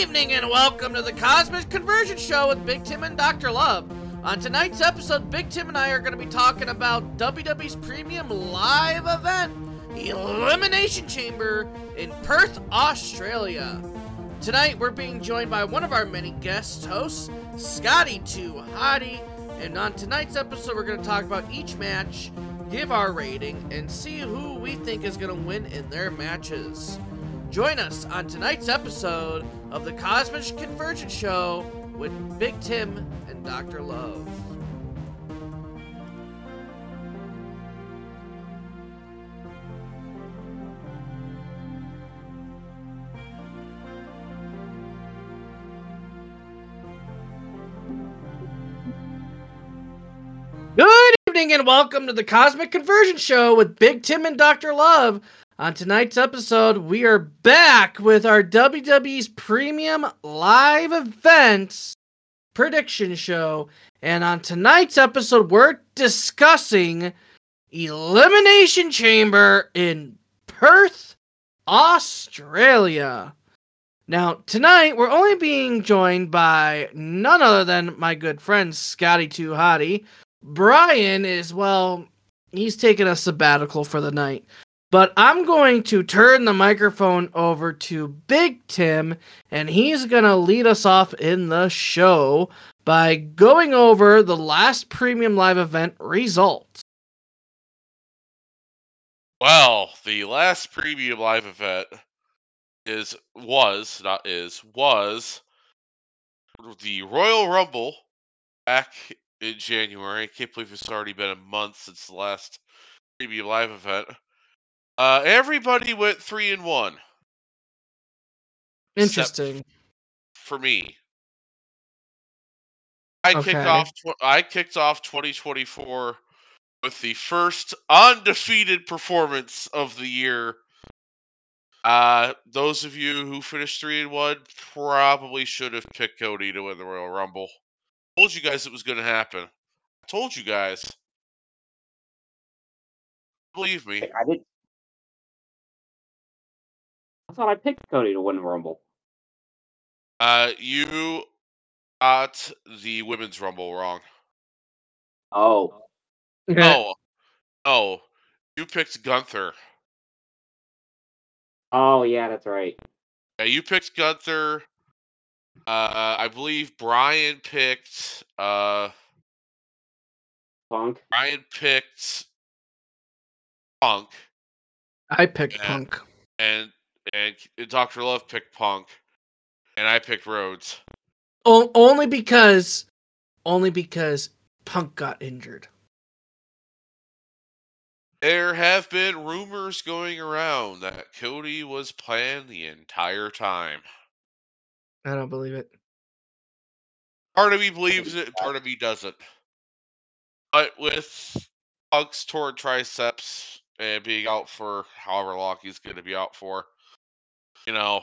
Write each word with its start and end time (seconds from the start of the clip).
evening 0.00 0.32
and 0.32 0.48
welcome 0.48 0.94
to 0.94 1.02
the 1.02 1.12
Cosmic 1.12 1.68
Convergence 1.68 2.22
Show 2.22 2.48
with 2.48 2.64
Big 2.64 2.84
Tim 2.84 3.02
and 3.02 3.18
Dr. 3.18 3.52
Love. 3.52 3.86
On 4.24 4.40
tonight's 4.40 4.80
episode, 4.80 5.30
Big 5.30 5.50
Tim 5.50 5.68
and 5.68 5.76
I 5.76 5.90
are 5.90 5.98
going 5.98 6.14
to 6.14 6.18
be 6.18 6.24
talking 6.24 6.70
about 6.70 7.18
WWE's 7.18 7.76
premium 7.76 8.30
live 8.30 9.04
event, 9.06 9.52
Elimination 9.94 11.06
Chamber 11.06 11.68
in 11.98 12.10
Perth, 12.22 12.62
Australia. 12.72 13.78
Tonight, 14.40 14.78
we're 14.78 14.90
being 14.90 15.20
joined 15.20 15.50
by 15.50 15.64
one 15.64 15.84
of 15.84 15.92
our 15.92 16.06
many 16.06 16.30
guest 16.30 16.86
hosts, 16.86 17.28
Scotty 17.58 18.20
Too 18.20 18.54
Hottie. 18.74 19.20
And 19.60 19.76
on 19.76 19.92
tonight's 19.92 20.34
episode, 20.34 20.76
we're 20.76 20.84
going 20.84 21.02
to 21.02 21.06
talk 21.06 21.24
about 21.24 21.44
each 21.52 21.76
match, 21.76 22.32
give 22.70 22.90
our 22.90 23.12
rating, 23.12 23.70
and 23.70 23.90
see 23.90 24.20
who 24.20 24.54
we 24.54 24.76
think 24.76 25.04
is 25.04 25.18
going 25.18 25.36
to 25.36 25.46
win 25.46 25.66
in 25.66 25.90
their 25.90 26.10
matches. 26.10 26.98
Join 27.50 27.80
us 27.80 28.04
on 28.04 28.28
tonight's 28.28 28.68
episode 28.68 29.44
of 29.72 29.84
the 29.84 29.92
Cosmic 29.94 30.56
Convergence 30.56 31.12
Show 31.12 31.68
with 31.96 32.12
Big 32.38 32.60
Tim 32.60 33.04
and 33.28 33.44
Dr. 33.44 33.82
Love. 33.82 34.24
Good 50.76 51.14
evening 51.28 51.52
and 51.52 51.66
welcome 51.66 52.06
to 52.06 52.12
the 52.12 52.22
Cosmic 52.22 52.70
Convergence 52.70 53.20
Show 53.20 53.56
with 53.56 53.76
Big 53.76 54.04
Tim 54.04 54.24
and 54.24 54.38
Dr. 54.38 54.72
Love. 54.72 55.20
On 55.60 55.74
tonight's 55.74 56.16
episode, 56.16 56.78
we 56.78 57.04
are 57.04 57.18
back 57.18 57.98
with 57.98 58.24
our 58.24 58.42
WWE's 58.42 59.28
premium 59.28 60.06
live 60.22 60.90
events 60.90 61.92
prediction 62.54 63.14
show. 63.14 63.68
And 64.00 64.24
on 64.24 64.40
tonight's 64.40 64.96
episode, 64.96 65.50
we're 65.50 65.80
discussing 65.94 67.12
Elimination 67.72 68.90
Chamber 68.90 69.70
in 69.74 70.16
Perth, 70.46 71.14
Australia. 71.68 73.34
Now, 74.08 74.40
tonight, 74.46 74.96
we're 74.96 75.10
only 75.10 75.34
being 75.34 75.82
joined 75.82 76.30
by 76.30 76.88
none 76.94 77.42
other 77.42 77.66
than 77.66 77.98
my 77.98 78.14
good 78.14 78.40
friend 78.40 78.74
Scotty 78.74 79.28
Too 79.28 79.50
Hottie. 79.50 80.06
Brian 80.42 81.26
is, 81.26 81.52
well, 81.52 82.06
he's 82.50 82.78
taking 82.78 83.06
a 83.06 83.14
sabbatical 83.14 83.84
for 83.84 84.00
the 84.00 84.10
night. 84.10 84.46
But 84.90 85.12
I'm 85.16 85.44
going 85.44 85.84
to 85.84 86.02
turn 86.02 86.44
the 86.44 86.52
microphone 86.52 87.30
over 87.32 87.72
to 87.72 88.08
Big 88.08 88.66
Tim, 88.66 89.16
and 89.50 89.70
he's 89.70 90.04
going 90.06 90.24
to 90.24 90.34
lead 90.34 90.66
us 90.66 90.84
off 90.84 91.14
in 91.14 91.48
the 91.48 91.68
show 91.68 92.50
by 92.84 93.14
going 93.14 93.72
over 93.72 94.20
the 94.22 94.36
last 94.36 94.88
premium 94.88 95.36
live 95.36 95.58
event 95.58 95.94
results. 96.00 96.82
Well, 99.40 99.90
the 100.04 100.24
last 100.24 100.72
premium 100.72 101.20
live 101.20 101.46
event 101.46 101.86
is 102.84 103.16
was 103.36 104.00
not 104.02 104.26
is 104.26 104.62
was 104.74 105.40
the 106.82 107.02
Royal 107.02 107.48
Rumble 107.48 107.94
back 108.66 108.92
in 109.40 109.58
January. 109.58 110.24
I 110.24 110.26
can't 110.26 110.52
believe 110.52 110.72
it's 110.72 110.88
already 110.88 111.12
been 111.12 111.30
a 111.30 111.36
month 111.36 111.76
since 111.76 112.08
the 112.08 112.14
last 112.14 112.58
premium 113.18 113.46
live 113.46 113.70
event. 113.70 114.08
Uh, 115.00 115.22
everybody 115.24 115.94
went 115.94 116.18
three 116.18 116.52
and 116.52 116.62
one 116.62 116.94
Interesting. 118.96 119.64
for 120.34 120.58
me. 120.58 120.94
I 123.24 123.42
kicked 123.42 123.54
off. 123.54 123.90
tw- 123.94 124.22
I 124.22 124.42
kicked 124.42 124.76
off 124.76 125.00
2024 125.00 126.16
with 126.82 127.00
the 127.00 127.14
first 127.14 127.72
undefeated 127.88 128.84
performance 128.84 129.68
of 129.68 129.96
the 129.96 130.06
year. 130.06 130.56
Uh, 131.82 132.34
those 132.52 132.84
of 132.84 132.94
you 132.94 133.24
who 133.24 133.40
finished 133.40 133.80
three 133.80 134.02
and 134.02 134.10
one 134.10 134.36
probably 134.74 135.46
should 135.46 135.72
have 135.72 135.86
picked 135.94 136.18
Cody 136.18 136.52
to 136.52 136.64
win 136.64 136.76
the 136.76 136.84
Royal 136.84 137.08
Rumble. 137.08 137.48
I 138.18 138.20
Told 138.20 138.34
you 138.34 138.42
guys 138.42 138.66
it 138.66 138.72
was 138.72 138.82
going 138.82 138.98
to 138.98 139.02
happen. 139.02 139.44
I 139.44 140.06
told 140.08 140.36
you 140.36 140.42
guys. 140.42 140.84
Believe 143.54 143.86
me. 143.86 144.02
I 144.02 144.24
did. 144.30 144.40
I 147.30 147.32
thought 147.32 147.48
I 147.48 147.54
picked 147.54 147.88
Cody 147.90 148.12
to 148.12 148.20
win 148.20 148.36
the 148.36 148.42
Rumble. 148.42 148.80
Uh, 150.18 150.50
you 150.58 151.22
got 152.00 152.50
the 152.82 153.02
Women's 153.02 153.40
Rumble 153.40 153.72
wrong. 153.74 154.00
Oh, 155.32 155.82
No, 156.48 156.94
Oh. 157.64 158.00
you 158.56 158.66
picked 158.66 159.02
Gunther. 159.04 159.52
oh 161.72 162.02
yeah, 162.02 162.28
that's 162.28 162.46
right. 162.46 162.76
Yeah, 163.38 163.44
you 163.44 163.62
picked 163.62 163.94
Gunther. 163.96 164.62
Uh, 165.66 166.16
I 166.18 166.28
believe 166.32 166.76
Brian 166.78 167.38
picked. 167.44 168.24
Uh, 168.38 168.88
Punk. 170.68 171.00
Brian 171.10 171.44
picked 171.52 172.26
Punk, 173.80 174.08
I 175.08 175.26
picked 175.26 175.56
Yeah. 175.58 175.66
Punk. 175.66 176.00
and 176.38 176.72
and 177.12 177.34
Doctor 177.68 178.02
Love 178.02 178.28
picked 178.28 178.54
Punk, 178.54 178.88
and 179.76 179.86
I 179.86 179.98
picked 179.98 180.26
Rhodes. 180.26 180.78
O- 181.44 181.70
only 181.74 182.06
because, 182.06 182.86
only 183.44 183.70
because 183.70 184.30
Punk 184.64 184.94
got 184.94 185.22
injured. 185.22 185.68
There 188.20 188.52
have 188.52 188.90
been 188.90 189.24
rumors 189.24 189.80
going 189.80 190.20
around 190.20 190.80
that 190.80 191.06
Cody 191.18 191.64
was 191.64 191.90
planned 191.90 192.48
the 192.48 192.66
entire 192.66 193.30
time. 193.30 193.80
I 195.06 195.14
don't 195.14 195.30
believe 195.30 195.54
it. 195.54 195.70
Part 197.34 197.54
of 197.54 197.60
me 197.60 197.70
believes 197.70 198.14
it, 198.14 198.34
part 198.34 198.56
of 198.56 198.64
me 198.64 198.76
doesn't. 198.76 199.16
But 200.52 200.72
with 200.78 201.48
Punk's 201.90 202.26
torn 202.26 202.56
triceps 202.56 203.62
and 203.78 204.04
being 204.04 204.26
out 204.26 204.50
for 204.50 204.84
however 204.94 205.34
long 205.36 205.56
he's 205.62 205.78
going 205.78 205.96
to 205.96 206.02
be 206.02 206.14
out 206.14 206.36
for, 206.36 206.66
you 207.66 207.72
know, 207.72 208.02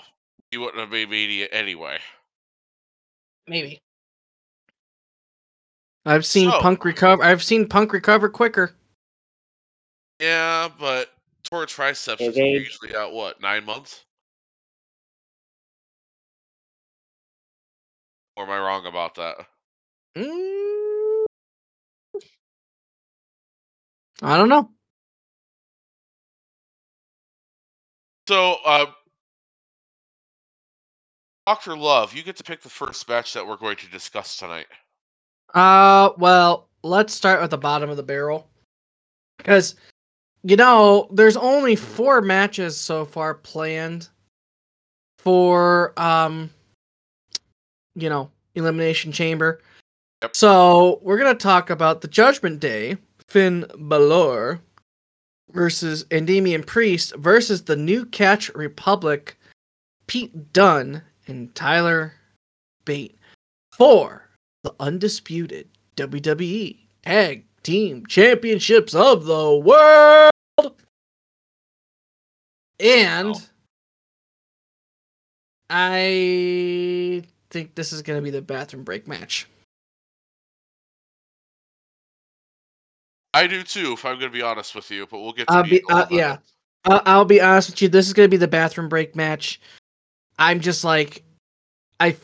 he 0.51 0.57
wouldn't 0.57 0.79
have 0.79 0.89
made 0.89 1.09
Mania 1.09 1.47
anyway. 1.51 1.99
Maybe. 3.47 3.79
I've 6.05 6.25
seen 6.25 6.49
So- 6.51 6.61
Punk 6.61 6.85
recover. 6.85 7.23
I've 7.23 7.43
seen 7.43 7.67
Punk 7.67 7.93
recover 7.93 8.29
quicker. 8.29 8.73
Yeah, 10.19 10.69
but 10.79 11.13
torn 11.43 11.67
triceps 11.67 12.21
His 12.21 12.29
is 12.29 12.37
usually 12.37 12.95
out 12.95 13.13
what 13.13 13.41
nine 13.41 13.65
months? 13.65 14.03
Or 18.35 18.43
am 18.43 18.49
I 18.51 18.57
wrong 18.59 18.85
about 18.85 19.15
that? 19.15 19.37
Mm. 20.15 21.25
I 24.21 24.37
don't 24.37 24.49
know. 24.49 24.71
So, 28.27 28.57
uh, 28.65 28.85
Doctor 31.47 31.77
Love, 31.77 32.13
you 32.13 32.23
get 32.23 32.35
to 32.35 32.43
pick 32.43 32.61
the 32.61 32.67
first 32.67 33.07
match 33.07 33.31
that 33.31 33.47
we're 33.47 33.55
going 33.55 33.77
to 33.77 33.89
discuss 33.89 34.35
tonight. 34.35 34.65
Uh, 35.53 36.09
well, 36.17 36.67
let's 36.83 37.13
start 37.13 37.39
with 37.39 37.51
the 37.51 37.57
bottom 37.57 37.89
of 37.89 37.95
the 37.95 38.03
barrel. 38.03 38.49
Because, 39.37 39.75
you 40.43 40.57
know, 40.57 41.07
there's 41.09 41.37
only 41.37 41.77
four 41.77 42.19
matches 42.19 42.75
so 42.75 43.05
far 43.05 43.33
planned 43.33 44.09
for, 45.19 45.93
um, 45.95 46.49
you 47.95 48.09
know, 48.09 48.29
Elimination 48.55 49.13
Chamber. 49.13 49.61
Yep. 50.23 50.35
So 50.35 50.99
we're 51.01 51.17
going 51.17 51.33
to 51.33 51.41
talk 51.41 51.69
about 51.69 52.01
the 52.01 52.09
Judgment 52.09 52.59
Day, 52.59 52.97
Finn 53.29 53.65
Balor 53.77 54.59
versus 55.53 56.05
and 56.11 56.27
Damian 56.27 56.63
Priest 56.63 57.15
versus 57.15 57.63
the 57.63 57.77
New 57.77 58.05
Catch 58.05 58.53
Republic, 58.53 59.39
Pete 60.07 60.51
Dunne 60.51 61.03
and 61.27 61.53
Tyler 61.55 62.13
Bate 62.85 63.17
for 63.77 64.27
the 64.63 64.73
undisputed 64.79 65.67
WWE 65.95 66.77
Tag 67.03 67.45
Team 67.63 68.05
Championships 68.05 68.93
of 68.95 69.25
the 69.25 69.55
World. 69.55 70.31
And 72.79 73.29
Wow. 73.29 73.41
I 75.69 77.23
think 77.49 77.75
this 77.75 77.91
is 77.91 78.01
going 78.01 78.17
to 78.17 78.23
be 78.23 78.29
the 78.29 78.41
bathroom 78.41 78.83
break 78.83 79.07
match. 79.07 79.47
I 83.33 83.47
do 83.47 83.63
too, 83.63 83.93
if 83.93 84.05
I'm 84.05 84.17
going 84.17 84.31
to 84.31 84.35
be 84.35 84.41
honest 84.41 84.73
with 84.75 84.89
you, 84.89 85.05
but 85.07 85.19
we'll 85.19 85.33
get 85.33 85.47
to 85.47 85.53
I'll 85.53 85.63
be- 85.63 85.77
in 85.77 85.83
a 85.89 85.95
little 85.95 86.03
uh, 86.03 86.07
yeah. 86.17 86.37
I'll, 86.85 87.01
I'll 87.05 87.25
be 87.25 87.41
honest 87.41 87.71
with 87.71 87.81
you. 87.81 87.89
This 87.89 88.07
is 88.07 88.13
going 88.13 88.27
to 88.27 88.31
be 88.31 88.37
the 88.37 88.47
bathroom 88.47 88.87
break 88.89 89.15
match. 89.15 89.59
I'm 90.39 90.59
just 90.59 90.83
like, 90.83 91.23
I 91.99 92.15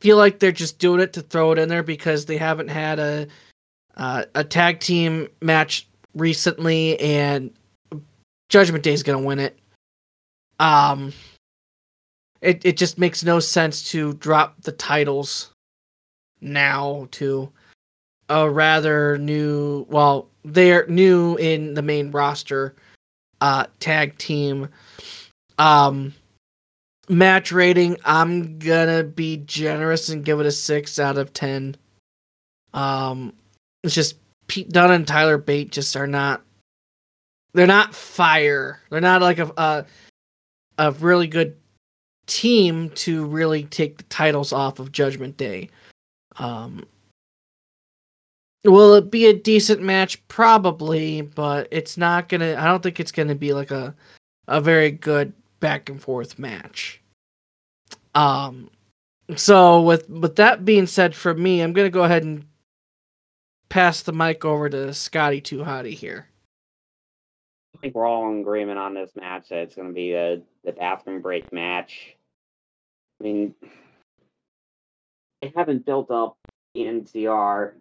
feel 0.00 0.16
like 0.16 0.38
they're 0.38 0.52
just 0.52 0.78
doing 0.78 1.00
it 1.00 1.12
to 1.14 1.22
throw 1.22 1.52
it 1.52 1.58
in 1.58 1.68
there 1.68 1.82
because 1.82 2.26
they 2.26 2.36
haven't 2.36 2.68
had 2.68 2.98
a 2.98 3.26
uh, 3.96 4.24
a 4.34 4.44
tag 4.44 4.80
team 4.80 5.28
match 5.40 5.88
recently, 6.14 7.00
and 7.00 7.50
Judgment 8.48 8.84
Day 8.84 8.92
is 8.92 9.02
to 9.02 9.18
win 9.18 9.38
it. 9.38 9.58
Um, 10.60 11.12
it 12.40 12.64
it 12.64 12.76
just 12.76 12.98
makes 12.98 13.24
no 13.24 13.40
sense 13.40 13.90
to 13.90 14.12
drop 14.14 14.60
the 14.62 14.72
titles 14.72 15.50
now 16.40 17.08
to 17.12 17.50
a 18.28 18.48
rather 18.48 19.18
new. 19.18 19.86
Well, 19.88 20.28
they're 20.44 20.86
new 20.86 21.36
in 21.36 21.74
the 21.74 21.82
main 21.82 22.10
roster 22.10 22.74
uh 23.42 23.66
tag 23.80 24.16
team 24.16 24.66
um 25.58 26.14
match 27.08 27.52
rating 27.52 27.96
i'm 28.04 28.58
gonna 28.58 29.04
be 29.04 29.38
generous 29.38 30.08
and 30.08 30.24
give 30.24 30.40
it 30.40 30.46
a 30.46 30.52
six 30.52 30.98
out 30.98 31.18
of 31.18 31.32
ten 31.32 31.76
um 32.74 33.32
it's 33.84 33.94
just 33.94 34.16
pete 34.48 34.70
dunne 34.70 34.90
and 34.90 35.06
tyler 35.06 35.38
bate 35.38 35.70
just 35.70 35.96
are 35.96 36.06
not 36.06 36.42
they're 37.54 37.66
not 37.66 37.94
fire 37.94 38.80
they're 38.90 39.00
not 39.00 39.22
like 39.22 39.38
a 39.38 39.50
a, 39.56 39.84
a 40.78 40.92
really 40.92 41.26
good 41.26 41.56
team 42.26 42.90
to 42.90 43.24
really 43.24 43.62
take 43.64 43.98
the 43.98 44.04
titles 44.04 44.52
off 44.52 44.78
of 44.78 44.90
judgment 44.90 45.36
day 45.36 45.68
um 46.38 46.84
Will 48.66 48.94
it 48.94 49.10
be 49.10 49.26
a 49.26 49.32
decent 49.32 49.80
match? 49.80 50.26
Probably, 50.28 51.20
but 51.22 51.68
it's 51.70 51.96
not 51.96 52.28
gonna. 52.28 52.56
I 52.58 52.66
don't 52.66 52.82
think 52.82 52.98
it's 52.98 53.12
gonna 53.12 53.34
be 53.34 53.52
like 53.52 53.70
a 53.70 53.94
a 54.48 54.60
very 54.60 54.90
good 54.90 55.32
back 55.60 55.88
and 55.88 56.00
forth 56.00 56.38
match. 56.38 57.00
Um, 58.14 58.70
so 59.34 59.82
with 59.82 60.08
with 60.08 60.36
that 60.36 60.64
being 60.64 60.86
said, 60.86 61.14
for 61.14 61.34
me, 61.34 61.60
I'm 61.60 61.72
gonna 61.72 61.90
go 61.90 62.04
ahead 62.04 62.24
and 62.24 62.46
pass 63.68 64.02
the 64.02 64.12
mic 64.12 64.44
over 64.44 64.68
to 64.68 64.94
Scotty 64.94 65.40
Too 65.40 65.58
Hottie 65.58 65.94
here. 65.94 66.28
I 67.74 67.78
think 67.78 67.94
we're 67.94 68.06
all 68.06 68.30
in 68.32 68.40
agreement 68.40 68.78
on 68.78 68.94
this 68.94 69.10
match 69.16 69.50
that 69.50 69.58
it's 69.58 69.74
to 69.74 69.92
be 69.92 70.14
a, 70.14 70.40
the 70.64 70.72
bathroom 70.72 71.20
break 71.20 71.52
match. 71.52 72.16
I 73.20 73.24
mean, 73.24 73.54
they 75.42 75.52
haven't 75.54 75.84
built 75.84 76.10
up 76.10 76.38
the 76.74 76.82
NCR 76.82 77.72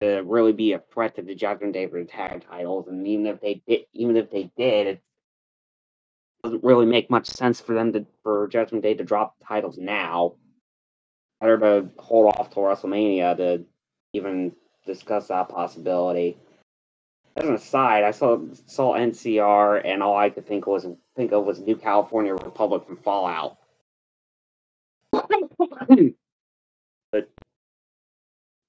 to 0.00 0.22
really 0.24 0.52
be 0.52 0.74
a 0.74 0.82
threat 0.92 1.16
to 1.16 1.22
the 1.22 1.34
Judgment 1.34 1.72
Day 1.72 1.88
for 1.88 1.98
the 1.98 2.04
tag 2.04 2.44
titles, 2.48 2.86
and 2.88 3.06
even 3.06 3.26
if 3.26 3.40
they 3.40 3.62
did, 3.66 3.86
even 3.92 4.16
if 4.16 4.30
they 4.30 4.50
did, 4.56 4.86
it 4.86 5.02
doesn't 6.42 6.64
really 6.64 6.86
make 6.86 7.10
much 7.10 7.26
sense 7.26 7.60
for 7.60 7.74
them 7.74 7.92
to 7.92 8.06
for 8.22 8.48
Judgment 8.48 8.82
Day 8.82 8.94
to 8.94 9.04
drop 9.04 9.36
titles 9.46 9.78
now. 9.78 10.34
Better 11.40 11.58
to 11.58 11.88
hold 11.98 12.34
off 12.34 12.52
till 12.52 12.62
WrestleMania 12.62 13.36
to 13.36 13.64
even 14.12 14.52
discuss 14.86 15.28
that 15.28 15.48
possibility. 15.48 16.36
As 17.36 17.48
an 17.48 17.54
aside, 17.54 18.04
I 18.04 18.10
saw 18.10 18.40
saw 18.66 18.94
NCR, 18.94 19.82
and 19.84 20.02
all 20.02 20.16
I 20.16 20.30
could 20.30 20.46
think 20.46 20.66
was 20.66 20.86
think 21.16 21.32
of 21.32 21.44
was 21.44 21.60
New 21.60 21.76
California 21.76 22.34
Republic 22.34 22.84
from 22.86 22.96
Fallout. 22.98 23.56
but 25.12 25.24
I 25.54 25.58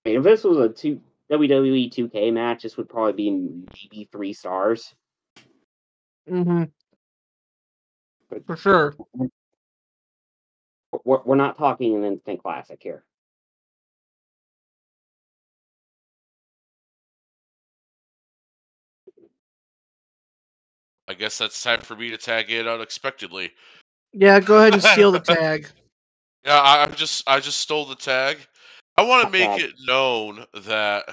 mean, 0.05 0.17
if 0.17 0.23
this 0.23 0.43
was 0.43 0.57
a 0.57 0.69
two 0.69 1.01
WWE 1.31 1.91
2K 1.91 2.31
match, 2.33 2.63
this 2.63 2.77
would 2.77 2.89
probably 2.89 3.13
be 3.13 3.31
maybe 3.31 4.07
three 4.11 4.33
stars. 4.33 4.93
Mm-hmm. 6.29 6.63
For 8.45 8.57
sure. 8.57 8.95
We're, 11.03 11.21
we're 11.23 11.35
not 11.35 11.57
talking 11.57 11.95
an 11.95 12.03
instant 12.03 12.41
classic 12.41 12.79
here. 12.81 13.03
I 21.07 21.13
guess 21.13 21.37
that's 21.37 21.61
time 21.61 21.81
for 21.81 21.95
me 21.95 22.09
to 22.11 22.17
tag 22.17 22.49
in 22.49 22.67
unexpectedly. 22.67 23.51
Yeah, 24.13 24.39
go 24.39 24.59
ahead 24.59 24.73
and 24.73 24.83
steal 24.83 25.11
the 25.11 25.19
tag. 25.19 25.67
Yeah, 26.45 26.59
I, 26.59 26.83
I 26.83 26.87
just 26.87 27.23
I 27.27 27.39
just 27.39 27.59
stole 27.59 27.85
the 27.85 27.95
tag. 27.95 28.37
I 28.97 29.03
want 29.03 29.25
to 29.25 29.31
make 29.31 29.49
Okay. 29.49 29.63
it 29.63 29.73
known 29.85 30.45
that 30.65 31.05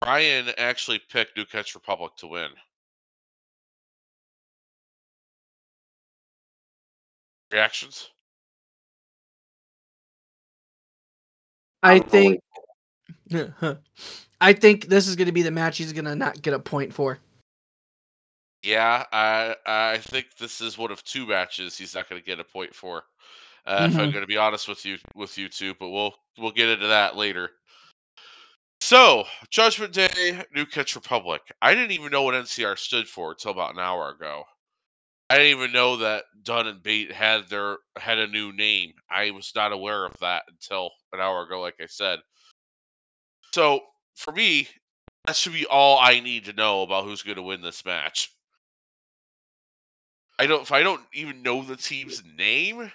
Brian 0.00 0.50
actually 0.56 1.00
picked 1.10 1.36
New 1.36 1.44
Catch 1.44 1.74
Republic 1.74 2.12
to 2.18 2.28
win. 2.28 2.50
Reactions? 7.52 8.08
I 11.82 11.98
think. 12.00 12.40
I 14.40 14.52
think 14.52 14.86
this 14.86 15.08
is 15.08 15.16
going 15.16 15.26
to 15.26 15.32
be 15.32 15.42
the 15.42 15.50
match 15.50 15.78
he's 15.78 15.92
going 15.92 16.04
to 16.04 16.14
not 16.14 16.40
get 16.42 16.54
a 16.54 16.58
point 16.58 16.92
for. 16.92 17.18
Yeah, 18.62 19.04
I 19.12 19.54
I 19.66 19.98
think 19.98 20.36
this 20.38 20.60
is 20.60 20.76
one 20.78 20.90
of 20.90 21.02
two 21.04 21.26
matches 21.26 21.76
he's 21.78 21.94
not 21.94 22.08
going 22.08 22.20
to 22.20 22.26
get 22.26 22.40
a 22.40 22.44
point 22.44 22.74
for. 22.74 23.04
Uh, 23.66 23.86
If 23.90 23.98
I'm 23.98 24.08
Mhm. 24.08 24.12
going 24.12 24.22
to 24.22 24.26
be 24.26 24.36
honest 24.36 24.68
with 24.68 24.84
you 24.84 24.98
with 25.14 25.36
you 25.38 25.48
two, 25.48 25.74
but 25.74 25.88
we'll 25.90 26.14
we'll 26.38 26.50
get 26.52 26.68
into 26.68 26.88
that 26.88 27.16
later. 27.16 27.50
So, 28.80 29.26
Judgment 29.50 29.92
Day, 29.92 30.44
New 30.54 30.64
Catch 30.64 30.94
Republic. 30.94 31.42
I 31.60 31.74
didn't 31.74 31.90
even 31.92 32.10
know 32.12 32.22
what 32.22 32.34
NCR 32.34 32.76
stood 32.76 33.08
for 33.08 33.32
until 33.32 33.50
about 33.52 33.74
an 33.74 33.80
hour 33.80 34.10
ago. 34.10 34.44
I 35.30 35.36
didn't 35.38 35.58
even 35.58 35.72
know 35.72 35.96
that 35.98 36.24
Dunne 36.42 36.66
and 36.66 36.82
Bate 36.82 37.12
had 37.12 37.48
their 37.48 37.78
had 37.98 38.18
a 38.18 38.26
new 38.26 38.52
name. 38.52 38.94
I 39.10 39.30
was 39.30 39.52
not 39.54 39.72
aware 39.72 40.04
of 40.06 40.18
that 40.20 40.44
until 40.48 40.92
an 41.12 41.20
hour 41.20 41.42
ago, 41.42 41.60
like 41.60 41.76
I 41.80 41.86
said. 41.86 42.20
So 43.52 43.80
for 44.16 44.32
me, 44.32 44.68
that 45.26 45.36
should 45.36 45.52
be 45.52 45.66
all 45.66 45.98
I 45.98 46.20
need 46.20 46.46
to 46.46 46.52
know 46.54 46.82
about 46.82 47.04
who's 47.04 47.22
going 47.22 47.36
to 47.36 47.42
win 47.42 47.60
this 47.60 47.84
match. 47.84 48.32
I 50.38 50.46
don't. 50.46 50.62
If 50.62 50.72
I 50.72 50.82
don't 50.82 51.04
even 51.12 51.42
know 51.42 51.62
the 51.62 51.76
team's 51.76 52.22
name, 52.24 52.90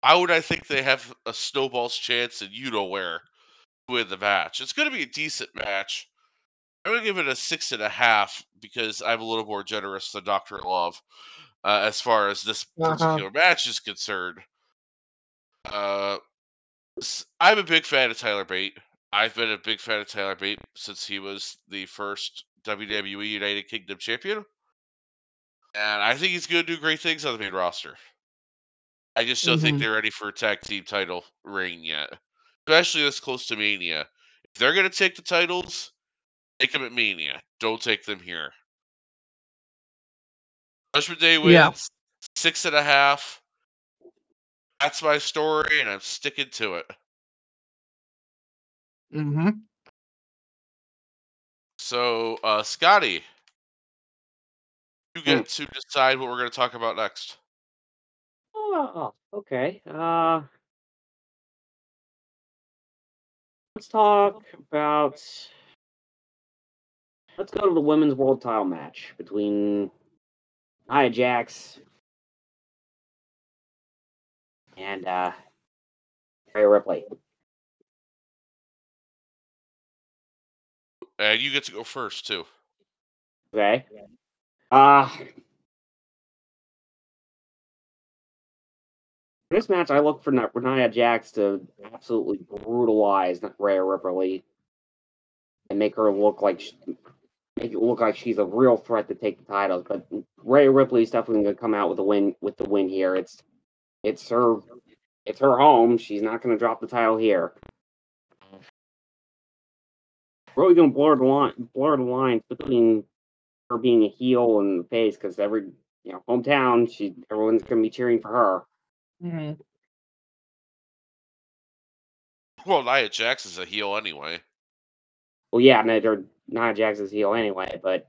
why 0.00 0.14
would 0.14 0.30
I 0.30 0.40
think 0.40 0.66
they 0.66 0.82
have 0.82 1.14
a 1.26 1.32
snowball's 1.34 1.96
chance 1.96 2.42
and 2.42 2.52
you 2.52 2.70
know 2.70 2.84
where 2.84 3.20
to 3.88 3.94
win 3.94 4.08
the 4.08 4.18
match? 4.18 4.60
It's 4.60 4.72
going 4.72 4.90
to 4.90 4.96
be 4.96 5.02
a 5.02 5.06
decent 5.06 5.50
match. 5.54 6.08
I'm 6.84 6.94
to 6.94 7.02
give 7.02 7.18
it 7.18 7.28
a 7.28 7.36
six 7.36 7.72
and 7.72 7.82
a 7.82 7.88
half 7.90 8.42
because 8.58 9.02
I'm 9.02 9.20
a 9.20 9.24
little 9.24 9.44
more 9.44 9.64
generous 9.64 10.12
than 10.12 10.24
Doctor 10.24 10.62
Love 10.62 11.02
uh, 11.64 11.82
as 11.84 12.00
far 12.00 12.28
as 12.28 12.42
this 12.42 12.64
Uh-huh. 12.80 13.24
particular 13.24 13.30
match 13.30 13.66
is 13.66 13.80
concerned. 13.80 14.42
Uh, 15.70 16.18
I'm 17.38 17.58
a 17.58 17.62
big 17.62 17.84
fan 17.86 18.10
of 18.10 18.18
Tyler 18.18 18.44
Bate. 18.44 18.76
I've 19.12 19.36
been 19.36 19.50
a 19.50 19.56
big 19.58 19.78
fan 19.78 20.00
of 20.00 20.08
Tyler 20.08 20.34
Bate 20.34 20.60
since 20.76 21.06
he 21.06 21.20
was 21.20 21.58
the 21.68 21.86
first 21.86 22.46
WWE 22.64 23.28
United 23.28 23.68
Kingdom 23.68 23.98
champion. 23.98 24.44
And 25.72 26.02
I 26.02 26.16
think 26.16 26.32
he's 26.32 26.48
going 26.48 26.66
to 26.66 26.74
do 26.74 26.80
great 26.80 26.98
things 27.00 27.24
on 27.24 27.32
the 27.32 27.38
main 27.38 27.52
roster. 27.52 27.96
I 29.16 29.24
just 29.24 29.44
don't 29.44 29.58
think 29.60 29.78
Mhm. 29.78 29.80
they're 29.80 29.90
ready 29.94 30.10
for 30.10 30.28
a 30.28 30.32
tag 30.32 30.62
team 30.62 30.84
title 30.84 31.24
reign 31.42 31.82
yet, 31.82 32.10
especially 32.64 33.02
this 33.02 33.18
close 33.18 33.44
to 33.48 33.56
Mania. 33.56 34.08
If 34.44 34.52
they're 34.60 34.72
going 34.74 34.88
to 34.88 34.96
take 34.96 35.16
the 35.16 35.22
titles, 35.22 35.93
take 36.58 36.72
them 36.72 36.84
at 36.84 36.92
Mania. 36.92 37.40
Don't 37.60 37.80
take 37.80 38.04
them 38.04 38.20
here. 38.20 38.52
Judgment 40.94 41.20
Day 41.20 41.38
wins 41.38 41.52
Yeah. 41.52 41.72
six 42.36 42.64
and 42.64 42.74
a 42.74 42.82
half. 42.82 43.40
That's 44.80 45.02
my 45.02 45.18
story, 45.18 45.80
and 45.80 45.88
I'm 45.88 46.00
sticking 46.00 46.50
to 46.50 46.74
it. 46.74 46.86
Mm-hmm. 49.12 49.50
So, 51.78 52.38
uh, 52.42 52.62
Scotty, 52.62 53.22
you 55.14 55.22
get 55.22 55.48
to 55.48 55.66
decide 55.66 56.18
what 56.18 56.28
we're 56.28 56.38
going 56.38 56.50
to 56.50 56.56
talk 56.56 56.74
about 56.74 56.96
next. 56.96 57.38
Oh, 58.54 59.14
okay. 59.32 59.82
Uh, 59.86 60.42
let's 63.76 63.88
talk 63.88 64.42
about. 64.70 65.22
Let's 67.36 67.50
go 67.50 67.66
to 67.68 67.74
the 67.74 67.80
women's 67.80 68.14
world 68.14 68.42
title 68.42 68.64
match 68.64 69.12
between 69.18 69.90
Nia 70.88 71.10
Jax 71.10 71.80
and 74.76 75.06
uh, 75.06 75.32
Rhea 76.54 76.68
Ripley. 76.68 77.04
And 81.18 81.40
you 81.40 81.50
get 81.50 81.64
to 81.64 81.72
go 81.72 81.82
first, 81.82 82.26
too. 82.26 82.44
Okay. 83.52 83.84
Uh, 84.70 85.08
this 89.50 89.68
match, 89.68 89.90
I 89.90 90.00
look 90.00 90.22
for 90.22 90.30
Ni- 90.32 90.42
Nia 90.54 90.88
Jax 90.88 91.32
to 91.32 91.66
absolutely 91.92 92.38
brutalize 92.38 93.40
Rhea 93.58 93.82
Ripley 93.82 94.44
and 95.70 95.78
make 95.78 95.96
her 95.96 96.12
look 96.12 96.42
like 96.42 96.62
make 97.56 97.72
it 97.72 97.78
look 97.78 98.00
like 98.00 98.16
she's 98.16 98.38
a 98.38 98.44
real 98.44 98.76
threat 98.76 99.08
to 99.08 99.14
take 99.14 99.38
the 99.38 99.44
titles. 99.52 99.84
But 99.88 100.06
Rhea 100.38 100.70
Ripley's 100.70 101.10
definitely 101.10 101.44
going 101.44 101.54
to 101.54 101.60
come 101.60 101.74
out 101.74 101.90
with 101.90 101.98
a 101.98 102.02
win 102.02 102.34
with 102.40 102.56
the 102.56 102.64
win 102.64 102.88
here. 102.88 103.14
It's 103.14 103.42
it's 104.02 104.28
her 104.30 104.56
it's 105.24 105.40
her 105.40 105.56
home. 105.58 105.98
She's 105.98 106.22
not 106.22 106.42
going 106.42 106.54
to 106.54 106.58
drop 106.58 106.80
the 106.80 106.86
title 106.86 107.16
here. 107.16 107.52
Really 110.56 110.74
going 110.74 110.90
to 110.90 110.94
blur 110.94 111.16
the 111.16 111.24
line, 111.24 111.68
blur 111.74 111.96
the 111.96 112.04
lines 112.04 112.42
between 112.48 113.04
her 113.70 113.78
being 113.78 114.04
a 114.04 114.08
heel 114.08 114.60
and 114.60 114.84
the 114.84 114.88
face 114.88 115.16
because 115.16 115.38
every 115.38 115.64
you 116.04 116.12
know 116.12 116.22
hometown, 116.28 116.92
she 116.92 117.14
everyone's 117.30 117.62
going 117.62 117.82
to 117.82 117.86
be 117.86 117.90
cheering 117.90 118.20
for 118.20 118.28
her. 118.28 118.62
Mhm. 119.24 119.58
Well, 122.66 122.82
Nia 122.82 123.08
Jax 123.08 123.46
is 123.46 123.58
a 123.58 123.64
heel 123.64 123.96
anyway. 123.96 124.40
Well, 125.52 125.60
yeah, 125.60 125.82
Nia, 125.82 126.22
Nia 126.48 126.74
Jax 126.74 126.98
is 126.98 127.10
heel 127.10 127.34
anyway, 127.34 127.80
but 127.82 128.08